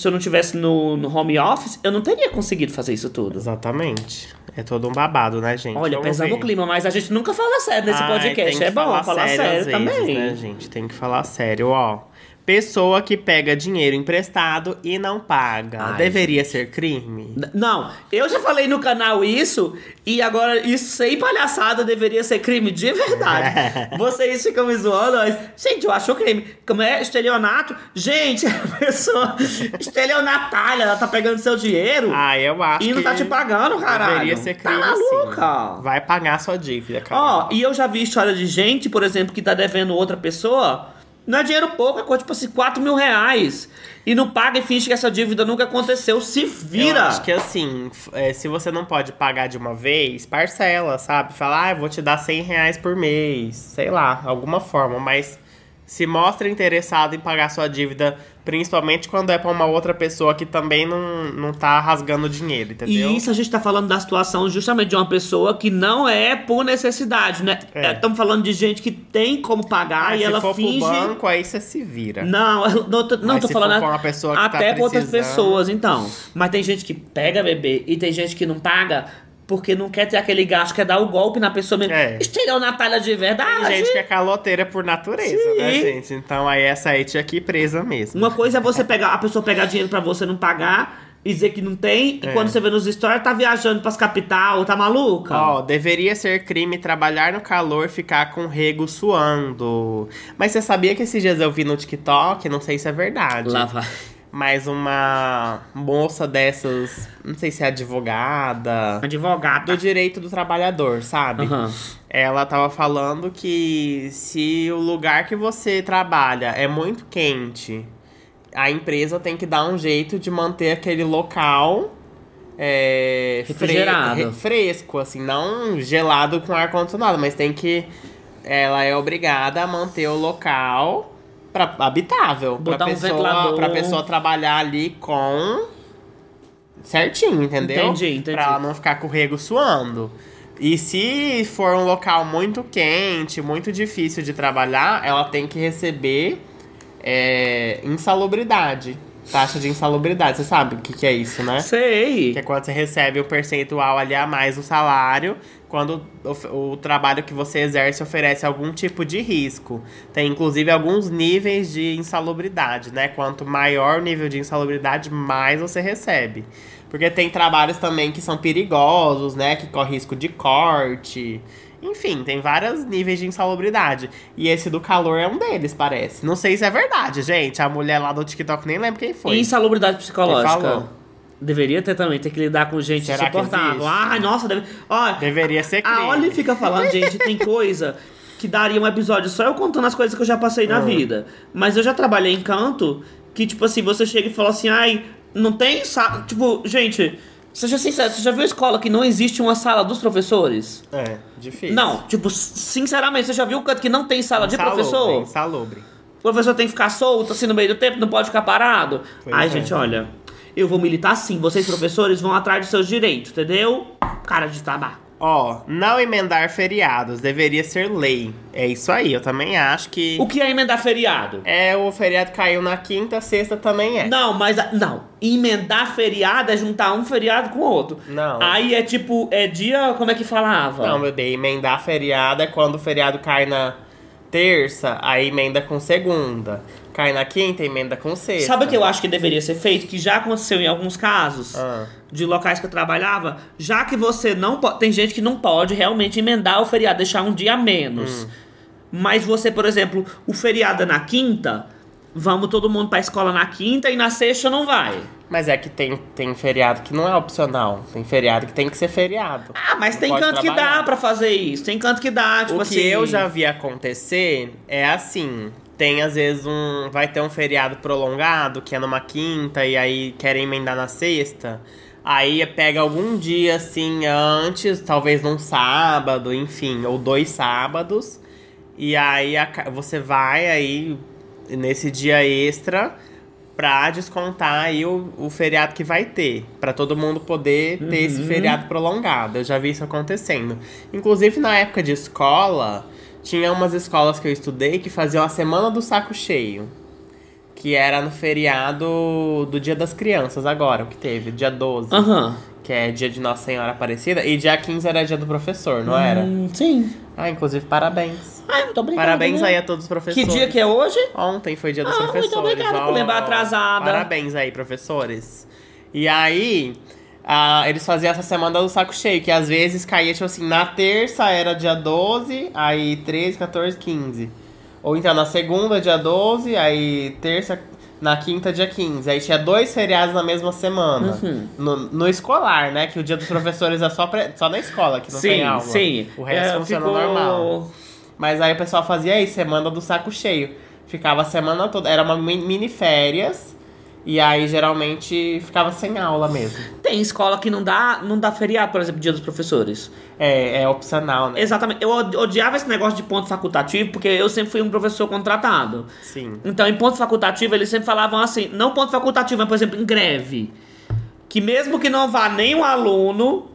[0.04, 3.38] eu não tivesse no, no home office, eu não teria conseguido fazer isso tudo.
[3.38, 4.34] Exatamente.
[4.56, 5.76] É todo um babado, né, gente?
[5.76, 6.38] Olha, Vamos pesamos ver.
[6.38, 8.64] o clima, mas a gente nunca fala sério nesse Ai, podcast.
[8.64, 10.14] É bom falar, sério, às vezes, também.
[10.14, 10.70] né, gente?
[10.70, 12.00] Tem que falar sério, ó.
[12.48, 15.82] Pessoa que pega dinheiro emprestado e não paga.
[15.82, 17.34] Ai, Deveria ser crime?
[17.36, 22.38] N- Não, eu já falei no canal isso, e agora isso sem palhaçada deveria ser
[22.38, 23.50] crime de verdade.
[23.98, 26.46] Vocês ficam me zoando, mas, gente, eu acho crime.
[26.66, 27.76] Como é estelionato?
[27.94, 29.36] Gente, a pessoa
[29.78, 34.12] estelionatária, ela tá pegando seu dinheiro Ah, eu acho e não tá te pagando, caralho.
[34.20, 35.74] Deveria ser crime, Tá maluca?
[35.76, 35.82] sim.
[35.82, 37.20] Vai pagar sua dívida, cara.
[37.20, 40.96] Ó, e eu já vi história de gente, por exemplo, que tá devendo outra pessoa.
[41.28, 43.68] Não é dinheiro pouco, é coisa tipo assim, 4 mil reais.
[44.06, 46.20] E não paga e finge que essa dívida nunca aconteceu.
[46.22, 46.98] Se vira!
[47.00, 50.96] Eu acho que assim, f- é, se você não pode pagar de uma vez, parcela,
[50.96, 51.34] sabe?
[51.34, 53.54] Fala, ah, eu vou te dar 100 reais por mês.
[53.56, 54.98] Sei lá, alguma forma.
[54.98, 55.38] Mas
[55.88, 60.44] se mostra interessado em pagar sua dívida, principalmente quando é pra uma outra pessoa que
[60.44, 63.10] também não, não tá rasgando dinheiro, entendeu?
[63.10, 66.36] E isso a gente tá falando da situação justamente de uma pessoa que não é
[66.36, 67.58] por necessidade, né?
[67.74, 67.92] É.
[67.92, 70.78] Estamos falando de gente que tem como pagar e se ela for finge.
[70.78, 72.22] pro banco, aí você se vira.
[72.22, 74.90] Não, eu não, tô, não Mas tô se falando uma pessoa que tá até outras
[75.04, 76.06] precisando- pessoas, então.
[76.34, 79.06] Mas tem gente que pega bebê e tem gente que não paga
[79.48, 81.94] porque não quer ter aquele gasto, quer dar o golpe na pessoa mesmo.
[81.94, 82.18] É.
[82.20, 83.66] Estelionatária de verdade.
[83.66, 85.56] Tem gente que é caloteira por natureza, Sim.
[85.58, 86.12] né, gente?
[86.14, 88.20] Então aí essa aí tinha que presa mesmo.
[88.20, 91.50] Uma coisa é você pegar, a pessoa pegar dinheiro pra você não pagar e dizer
[91.50, 92.32] que não tem, e É.
[92.32, 95.34] quando você vê nos stories, tá viajando pras capital, tá maluca?
[95.34, 100.08] Ó, deveria ser crime trabalhar no calor e ficar com rego suando.
[100.36, 103.48] Mas você sabia que esses dias eu vi no TikTok, não sei se é verdade.
[103.48, 103.84] Lá vai.
[104.30, 109.72] Mas uma moça dessas, não sei se é advogada, Advogada.
[109.72, 111.44] do direito do trabalhador, sabe?
[111.44, 111.72] Aham.
[112.10, 117.86] Ela tava falando que se o lugar que você trabalha é muito quente,
[118.54, 121.94] a empresa tem que dar um jeito de manter aquele local
[122.58, 124.14] é, Refrigerado.
[124.16, 127.84] re- fresco, assim, não gelado com ar condicionado, mas tem que
[128.44, 131.14] ela é obrigada a manter o local
[131.66, 133.54] pra, habitável, Botar pra um pessoa, ventilador.
[133.56, 135.66] pra pessoa trabalhar ali com
[136.82, 137.86] certinho, entendeu?
[137.86, 138.32] Entendi, entendi.
[138.32, 140.10] Pra ela não ficar com o rego suando.
[140.60, 146.40] E se for um local muito quente, muito difícil de trabalhar, ela tem que receber
[147.00, 148.98] é, insalubridade.
[149.30, 150.38] Taxa de insalubridade.
[150.38, 151.60] Você sabe o que, que é isso, né?
[151.60, 152.32] Sei.
[152.32, 155.36] Que é quando você recebe o percentual ali a mais do salário,
[155.68, 159.82] quando o, o trabalho que você exerce oferece algum tipo de risco.
[160.12, 163.08] Tem inclusive alguns níveis de insalubridade, né?
[163.08, 166.44] Quanto maior o nível de insalubridade, mais você recebe.
[166.88, 169.56] Porque tem trabalhos também que são perigosos, né?
[169.56, 171.40] Que corre risco de corte.
[171.80, 174.10] Enfim, tem vários níveis de insalubridade.
[174.36, 176.26] E esse do calor é um deles, parece.
[176.26, 177.62] Não sei se é verdade, gente.
[177.62, 179.38] A mulher lá do TikTok nem lembro quem foi.
[179.38, 180.88] Insalubridade psicológica.
[181.40, 183.86] Deveria ter também, ter que lidar com gente Será insuportável.
[183.86, 184.62] Ai, nossa, deve...
[184.88, 185.96] Ó, Deveria ser crime.
[185.98, 187.94] a Oli fica falando, gente, tem coisa
[188.38, 190.80] que daria um episódio só eu contando as coisas que eu já passei na Ah.
[190.80, 191.26] vida.
[191.54, 195.04] Mas eu já trabalhei em canto que, tipo assim, você chega e fala assim, ai,
[195.32, 195.80] não tem.
[196.26, 197.16] Tipo, gente,
[197.58, 200.84] seja sincero, você já viu escola que não existe uma sala dos professores?
[200.92, 201.74] É, difícil.
[201.74, 205.22] Não, tipo, sinceramente, você já viu canto que não tem sala de Insalubre, professor?
[205.22, 205.82] Insalubre.
[206.18, 209.02] O professor tem que ficar solto assim no meio do tempo, não pode ficar parado.
[209.22, 209.50] Pois Ai, é.
[209.50, 210.08] gente, olha,
[210.56, 211.38] eu vou militar sim.
[211.38, 213.86] Vocês, professores, vão atrás dos seus direitos, entendeu?
[214.24, 215.07] Cara de tabaco.
[215.20, 218.32] Ó, não emendar feriados deveria ser lei.
[218.52, 220.16] É isso aí, eu também acho que.
[220.20, 221.40] O que é emendar feriado?
[221.44, 224.06] É, o feriado caiu na quinta, sexta também é.
[224.06, 225.02] Não, mas a- não.
[225.20, 227.98] Emendar feriado é juntar um feriado com o outro.
[228.06, 228.40] Não.
[228.40, 230.86] Aí é tipo, é dia, como é que falava?
[230.86, 233.74] Não, meu bem, emendar feriado é quando o feriado cai na
[234.30, 236.62] terça, aí emenda com segunda.
[236.98, 238.48] Cai na quinta, emenda com sexta.
[238.48, 239.86] Sabe o que eu acho que deveria ser feito?
[239.86, 241.86] Que já aconteceu em alguns casos Ah.
[242.10, 243.36] de locais que eu trabalhava.
[243.56, 244.80] Já que você não pode.
[244.80, 248.24] Tem gente que não pode realmente emendar o feriado, deixar um dia a menos.
[248.24, 248.28] Hum.
[248.90, 251.66] Mas você, por exemplo, o feriado é na quinta,
[252.12, 254.98] vamos todo mundo pra escola na quinta e na sexta não vai.
[255.30, 257.84] Mas é que tem, tem feriado que não é opcional.
[257.92, 259.52] Tem feriado que tem que ser feriado.
[259.54, 260.78] Ah, mas Não tem canto que trabalhar.
[260.78, 261.64] dá pra fazer isso.
[261.64, 262.74] Tem canto que dá, tipo o assim.
[262.74, 265.52] que eu já vi acontecer é assim.
[265.78, 266.90] Tem às vezes um.
[266.90, 271.60] Vai ter um feriado prolongado, que é numa quinta, e aí querem emendar na sexta.
[272.04, 278.20] Aí pega algum dia assim antes, talvez num sábado, enfim, ou dois sábados.
[278.76, 279.34] E aí
[279.72, 280.98] você vai aí
[281.48, 282.96] nesse dia extra
[283.56, 286.46] pra descontar aí o, o feriado que vai ter.
[286.60, 289.38] Pra todo mundo poder ter esse feriado prolongado.
[289.38, 290.56] Eu já vi isso acontecendo.
[290.92, 292.86] Inclusive na época de escola,
[293.22, 296.68] tinha umas escolas que eu estudei que faziam a semana do saco cheio.
[297.54, 301.92] Que era no feriado do Dia das Crianças agora, o que teve, dia 12.
[301.94, 302.36] Aham.
[302.62, 304.24] que é dia de Nossa Senhora Aparecida.
[304.24, 306.20] E dia 15 era dia do professor, não era?
[306.20, 306.92] Hum, sim.
[307.16, 308.44] Ah, inclusive, parabéns.
[308.46, 309.06] Ai, muito obrigada.
[309.08, 309.48] Parabéns né?
[309.48, 310.32] aí a todos os Que professores.
[310.34, 310.98] dia que é hoje?
[311.16, 312.52] Ontem foi dia dos Ah, muito professores.
[312.52, 313.84] obrigada por lembrar atrasada.
[313.86, 315.48] Parabéns aí, professores.
[315.94, 316.74] E aí,
[317.24, 320.64] ah, eles faziam essa semana do saco cheio, que às vezes caía, tipo assim, na
[320.66, 324.30] terça era dia 12, aí 13, 14, 15.
[324.82, 327.60] Ou então na segunda, dia 12, aí terça,
[328.00, 329.10] na quinta, dia 15.
[329.10, 331.18] Aí tinha dois feriados na mesma semana.
[331.22, 331.48] Uhum.
[331.58, 332.86] No, no escolar, né?
[332.86, 335.44] Que o dia dos professores é só, pre- só na escola, que não sim, tem
[335.44, 335.60] aula.
[335.60, 336.06] sim.
[336.16, 337.70] O resto É, funciona ficou- normal.
[338.16, 340.50] Mas aí o pessoal fazia isso, semana do saco cheio.
[340.86, 341.88] Ficava a semana toda.
[341.90, 343.54] Era uma mi- mini férias.
[344.10, 346.56] E aí geralmente ficava sem aula mesmo.
[346.82, 349.90] Tem escola que não dá, não dá feriado, por exemplo, dia dos professores.
[350.18, 351.42] É, é opcional, né?
[351.42, 351.82] Exatamente.
[351.82, 355.84] Eu od- odiava esse negócio de ponto facultativo, porque eu sempre fui um professor contratado.
[356.00, 356.40] Sim.
[356.42, 359.84] Então, em ponto facultativo, eles sempre falavam assim, não ponto facultativo, mas, por exemplo, em
[359.84, 360.54] greve.
[361.28, 363.50] Que mesmo que não vá nenhum aluno,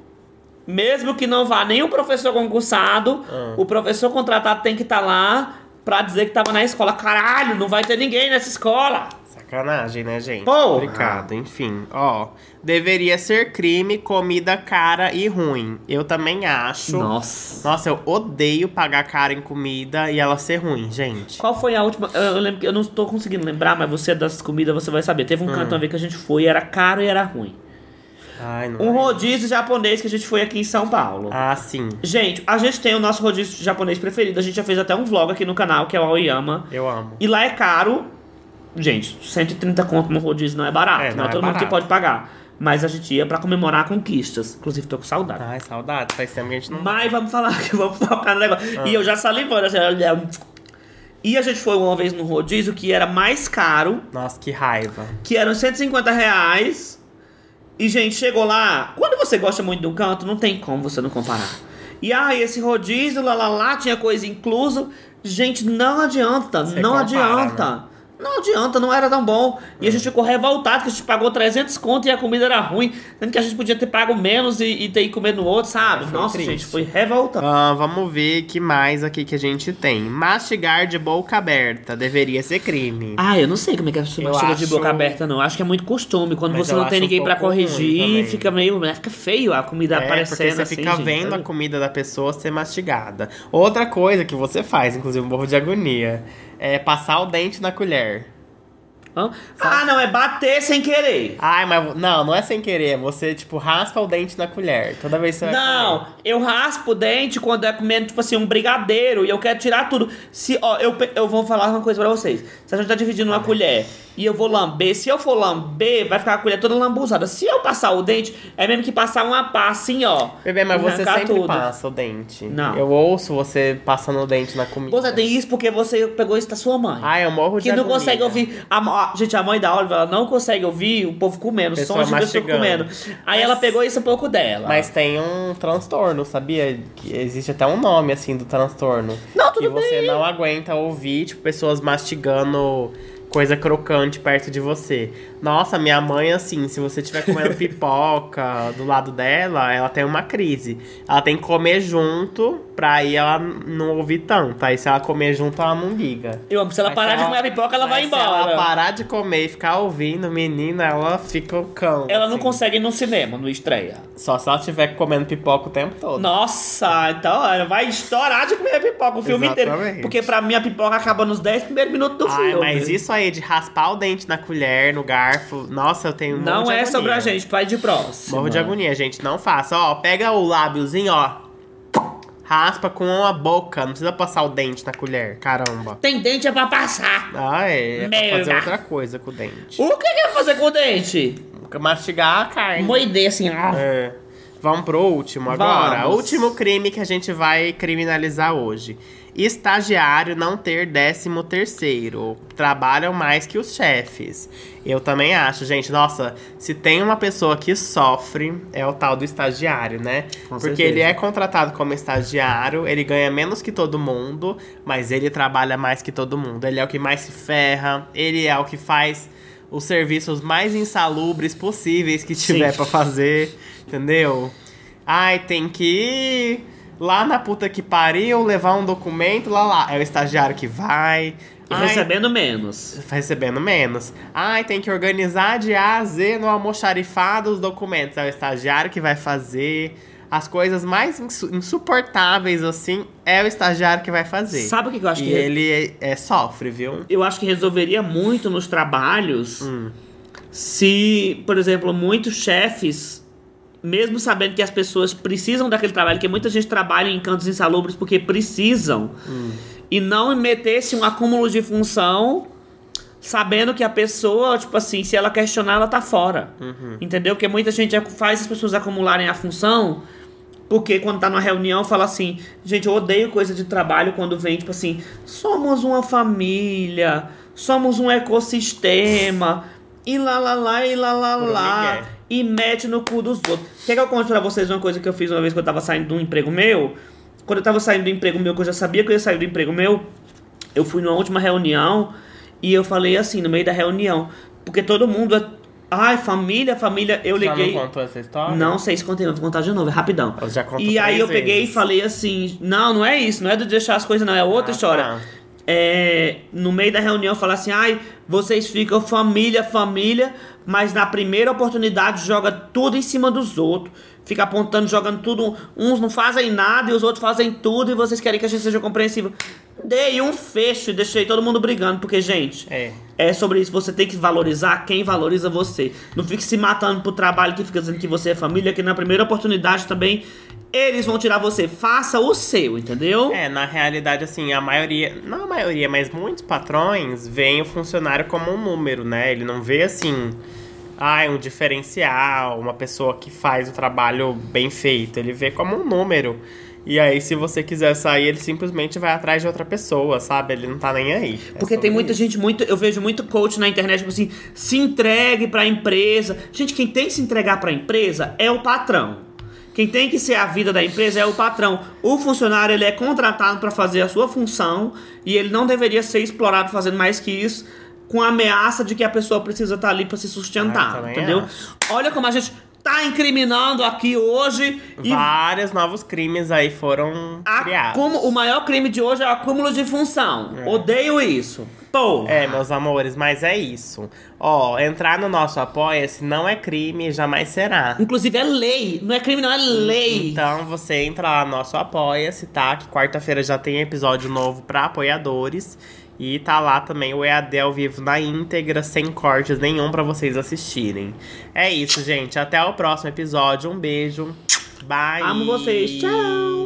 [0.68, 3.56] mesmo que não vá nenhum professor concursado, Ah.
[3.58, 6.94] o professor contratado tem que estar lá pra dizer que tava na escola.
[6.94, 9.10] Caralho, não vai ter ninguém nessa escola.
[9.54, 10.46] Sacanagem, né, gente?
[10.46, 10.74] Porra!
[10.74, 11.34] Complicado.
[11.36, 12.30] Enfim, ó.
[12.64, 15.78] Deveria ser crime comida cara e ruim.
[15.88, 16.98] Eu também acho.
[16.98, 17.70] Nossa.
[17.70, 21.38] Nossa, eu odeio pagar cara em comida e ela ser ruim, gente.
[21.38, 22.10] Qual foi a última?
[22.16, 24.90] Eu, eu lembro que eu não tô conseguindo lembrar, mas você é das comidas você
[24.90, 25.26] vai saber.
[25.26, 27.56] Teve um canto uma vez que a gente foi, era caro e era ruim.
[28.42, 29.04] Ai, não Um é.
[29.04, 31.30] rodízio japonês que a gente foi aqui em São Paulo.
[31.32, 31.90] Ah, sim.
[32.02, 34.40] Gente, a gente tem o nosso rodízio japonês preferido.
[34.40, 36.66] A gente já fez até um vlog aqui no canal, que é o Aoyama.
[36.72, 37.16] Eu amo.
[37.20, 38.06] E lá é caro.
[38.76, 41.04] Gente, 130 conto no rodízio não é barato.
[41.04, 42.30] É, não, não é todo mundo que pode pagar.
[42.60, 44.56] Mas a gente ia pra comemorar conquistas.
[44.56, 45.44] Inclusive, tô com saudade.
[45.44, 46.16] Ai, saudade.
[46.16, 46.82] Faz tempo que a gente não.
[46.82, 48.82] Mas vamos falar que vamos focar no negócio.
[48.82, 48.88] Ah.
[48.88, 49.66] E eu já salivando.
[49.66, 49.78] Assim,
[51.24, 55.06] e a gente foi uma vez no rodízio que era mais caro, Nossa, que raiva.
[55.24, 57.02] que eram 150 reais.
[57.80, 58.94] E, gente, chegou lá.
[58.98, 61.50] Quando você gosta muito de um canto, não tem como você não comparar.
[62.02, 64.90] E aí, esse rodízio, lá, lá, lá, tinha coisa incluso.
[65.24, 67.84] Gente, não adianta, Você não compara, adianta.
[68.24, 69.60] Não adianta, não era tão bom.
[69.82, 72.60] E a gente ficou revoltado que a gente pagou 300 conto e a comida era
[72.62, 72.94] ruim.
[73.20, 75.70] Sendo que a gente podia ter pago menos e, e ter ido comer no outro,
[75.72, 76.06] sabe?
[76.06, 76.52] É, foi Nossa, triste.
[76.52, 77.46] gente, foi revoltado.
[77.46, 80.02] Ah, vamos ver que mais aqui que a gente tem.
[80.04, 83.16] Mastigar de boca aberta deveria ser crime.
[83.18, 85.28] Ah, eu não sei como é que a pessoa Eu mastiga de acho- boca aberta,
[85.28, 85.42] não.
[85.42, 86.36] Acho que é muito costume.
[86.36, 88.26] Quando Mas você eu não tem acho um ninguém pra pouco ruim corrigir, também.
[88.26, 88.80] fica meio.
[88.80, 90.76] né, Fica feio a comida É, porque aparecendo você assim.
[90.78, 91.44] fica gente, vendo a sabe?
[91.44, 93.30] comida da pessoa ser mastigada.
[93.52, 96.24] Outra coisa que você faz, inclusive um morro de agonia,
[96.66, 98.28] é passar o dente na colher.
[99.16, 99.30] Hã?
[99.60, 101.36] Ah, não, é bater sem querer.
[101.38, 102.98] Ai, mas não, não é sem querer.
[102.98, 104.98] Você, tipo, raspa o dente na colher.
[105.00, 106.12] Toda vez que você vai Não, comer.
[106.26, 109.88] eu raspo o dente quando é comendo, tipo assim, um brigadeiro e eu quero tirar
[109.90, 110.10] tudo.
[110.32, 112.44] Se, ó, eu, eu vou falar uma coisa pra vocês.
[112.66, 113.86] Se a gente tá dividindo uma colher
[114.16, 117.26] e eu vou lamber, se eu for lamber, vai ficar a colher toda lambuzada.
[117.28, 120.30] Se eu passar o dente, é mesmo que passar uma pá assim, ó.
[120.44, 121.48] Bebê, mas você sempre tudo.
[121.48, 122.46] passa o dente.
[122.46, 122.78] Não.
[122.78, 124.96] Eu ouço você passando o dente na comida.
[125.02, 127.00] Você tem isso porque você pegou isso da sua mãe.
[127.02, 128.00] Ai, eu morro de que não agonia.
[128.00, 128.66] consegue ouvir.
[128.70, 132.00] A, a- gente, a mãe da Oliver, ela não consegue ouvir o povo comendo, Pessoa
[132.06, 132.84] sons de pessoa comendo.
[133.26, 134.68] Aí Mas- ela pegou isso um pouco dela.
[134.68, 136.80] Mas tem um transtorno, sabia?
[136.96, 139.18] Que existe até um nome, assim, do transtorno.
[139.36, 140.08] Não, que tudo você bem.
[140.08, 142.92] não aguenta ouvir, tipo, pessoas mastigando
[143.34, 145.12] coisa crocante perto de você.
[145.42, 150.22] Nossa, minha mãe, assim, se você estiver comendo pipoca do lado dela, ela tem uma
[150.22, 150.78] crise.
[151.10, 154.64] Ela tem que comer junto pra aí ela não ouvir tanto.
[154.64, 156.40] Aí se ela comer junto, ela não liga.
[156.50, 158.16] Eu amo, se ela Mas parar se de comer a pipoca, ela vai mas Se
[158.16, 158.56] ela embora.
[158.56, 162.06] parar de comer e ficar ouvindo, menina, ela fica o cão.
[162.08, 162.44] Ela não assim.
[162.44, 163.98] consegue ir no cinema, no estreia.
[164.16, 166.22] Só se ela estiver comendo pipoca o tempo todo.
[166.22, 169.72] Nossa, então ela vai estourar de comer pipoca o filme inteiro.
[169.72, 170.02] Exatamente.
[170.02, 172.60] Porque pra mim a pipoca acaba nos 10 primeiros minutos do Ai, filme.
[172.60, 176.42] mas isso aí de raspar o dente na colher, no garfo, nossa, eu tenho um
[176.42, 176.86] Não é agonia.
[176.86, 178.38] sobre a gente, vai de próximo.
[178.38, 179.78] Morro de agonia, gente, não faça.
[179.78, 181.42] Ó, pega o lábiozinho, ó.
[182.44, 185.98] Raspa com a boca, não precisa passar o dente na colher, caramba.
[186.02, 187.32] Tem dente é pra passar.
[187.34, 188.38] Ah, é, é pra Merda.
[188.40, 189.82] fazer outra coisa com o dente.
[189.82, 191.36] O que que é fazer com o dente?
[191.80, 192.84] Mastigar a carne.
[192.84, 193.74] Moeder assim, ó.
[193.76, 194.14] É.
[194.62, 196.04] Vamos pro último agora.
[196.04, 196.18] Vamos.
[196.18, 198.98] Último crime que a gente vai criminalizar hoje.
[199.36, 202.38] Estagiário não ter décimo terceiro.
[202.56, 204.48] Trabalham mais que os chefes.
[204.86, 205.92] Eu também acho, gente.
[205.92, 210.26] Nossa, se tem uma pessoa que sofre, é o tal do estagiário, né?
[210.48, 210.90] Com Porque certeza.
[210.90, 216.02] ele é contratado como estagiário, ele ganha menos que todo mundo, mas ele trabalha mais
[216.02, 216.66] que todo mundo.
[216.66, 219.30] Ele é o que mais se ferra, ele é o que faz
[219.72, 223.58] os serviços mais insalubres possíveis que tiver pra fazer,
[223.88, 224.52] entendeu?
[225.08, 226.64] Ai, tem que
[227.04, 229.94] lá na puta que pariu, levar um documento, lá lá.
[229.94, 231.36] É o estagiário que vai.
[231.70, 233.00] E Ai, recebendo menos.
[233.10, 234.14] recebendo menos.
[234.34, 238.18] Ai, tem que organizar de A a Z no almoxarifado os documentos.
[238.18, 239.98] É o estagiário que vai fazer.
[240.32, 244.62] As coisas mais insu- insuportáveis, assim, é o estagiário que vai fazer.
[244.62, 247.06] Sabe o que que eu acho e que ele é, é- sofre, viu?
[247.10, 249.92] eu acho que resolveria muito nos trabalhos Hum.
[250.52, 253.23] se, por exemplo, muitos chefes,
[253.84, 257.96] mesmo sabendo que as pessoas precisam daquele trabalho, que muita gente trabalha em cantos insalubres
[257.96, 259.52] porque precisam, Hum.
[259.92, 262.48] e não metesse um acúmulo de função
[263.20, 266.50] sabendo que a pessoa, tipo assim, se ela questionar, ela tá fora.
[266.60, 266.98] Uhum.
[267.00, 267.36] Entendeu?
[267.36, 270.04] Porque muita gente faz as pessoas acumularem a função
[270.74, 274.58] porque quando tá numa reunião fala assim, gente, eu odeio coisa de trabalho quando vem,
[274.58, 279.66] tipo assim, somos uma família, somos um ecossistema,
[280.04, 282.02] e lá lá lá, e lá lá lá.
[282.40, 283.68] E mete no cu dos outros.
[283.86, 285.64] Quer que eu conte pra vocês uma coisa que eu fiz uma vez que eu
[285.64, 286.96] tava saindo de um emprego meu?
[287.46, 289.38] Quando eu tava saindo do emprego meu, que eu já sabia que eu ia sair
[289.38, 290.02] do emprego meu,
[290.74, 292.14] eu fui numa última reunião
[292.62, 294.30] e eu falei assim, no meio da reunião,
[294.66, 295.46] porque todo mundo.
[295.92, 297.76] Ai, família, família, eu Já liguei.
[297.76, 298.56] não contou essa história?
[298.56, 300.36] Não sei se contei, mas vou contar de novo, é rapidão.
[300.42, 301.70] Eu já E aí eu peguei vezes.
[301.70, 304.44] e falei assim: não, não é isso, não é de deixar as coisas, não, é
[304.44, 305.04] outra Ah, história.
[305.04, 305.20] tá.
[305.68, 310.34] É, no meio da reunião falar assim: ai, vocês ficam família, família,
[310.66, 313.94] mas na primeira oportunidade joga tudo em cima dos outros.
[314.26, 315.56] Fica apontando, jogando tudo.
[315.76, 318.62] Uns não fazem nada e os outros fazem tudo e vocês querem que a gente
[318.64, 319.34] seja compreensivo.
[319.84, 322.92] Dei um fecho e deixei todo mundo brigando, porque, gente, É.
[323.18, 323.72] é sobre isso.
[323.72, 325.92] Você tem que valorizar quem valoriza você.
[326.16, 328.96] Não fique se matando pro trabalho que fica dizendo que você é família, que na
[328.96, 330.24] primeira oportunidade também
[330.72, 331.68] eles vão tirar você.
[331.68, 333.32] Faça o seu, entendeu?
[333.34, 338.26] É, na realidade, assim, a maioria, não a maioria, mas muitos patrões veem o funcionário
[338.26, 339.32] como um número, né?
[339.32, 340.32] Ele não vê assim,
[340.98, 345.18] ah, um diferencial, uma pessoa que faz o trabalho bem feito.
[345.18, 346.40] Ele vê como um número.
[346.86, 350.54] E aí, se você quiser sair, ele simplesmente vai atrás de outra pessoa, sabe?
[350.54, 351.40] Ele não tá nem aí.
[351.56, 352.20] É Porque tem muita isso.
[352.20, 356.38] gente, muito, eu vejo muito coach na internet, tipo assim, se entregue pra empresa.
[356.52, 359.20] Gente, quem tem que se entregar pra empresa é o patrão.
[359.74, 361.80] Quem tem que ser a vida da empresa é o patrão.
[362.04, 364.94] O funcionário ele é contratado pra fazer a sua função
[365.26, 367.66] e ele não deveria ser explorado fazendo mais que isso,
[368.08, 371.12] com a ameaça de que a pessoa precisa estar ali pra se Ah, sustentar, também
[371.14, 371.40] entendeu?
[371.40, 371.76] acho.
[371.92, 372.52] Olha como a gente
[372.84, 377.94] tá incriminando aqui hoje e Vários novos crimes aí foram a- criados.
[377.94, 380.52] como o maior crime de hoje é o acúmulo de função.
[380.68, 381.66] Odeio isso.
[381.94, 382.26] Pô.
[382.28, 384.10] É, meus amores, mas é isso.
[384.40, 387.96] Ó, entrar no nosso Apoia-se não é crime e jamais será.
[388.00, 389.00] Inclusive é lei.
[389.02, 390.32] Não é crime, não, é lei.
[390.32, 392.76] Então você entra lá no nosso Apoia-se, tá?
[392.76, 395.78] Que quarta-feira já tem episódio novo pra apoiadores.
[396.20, 400.38] E tá lá também o EAD ao vivo na íntegra, sem cortes nenhum pra vocês
[400.38, 401.14] assistirem.
[401.54, 402.38] É isso, gente.
[402.38, 403.72] Até o próximo episódio.
[403.72, 404.36] Um beijo.
[404.84, 405.24] Bye.
[405.24, 406.00] Amo vocês.
[406.00, 406.64] Tchau.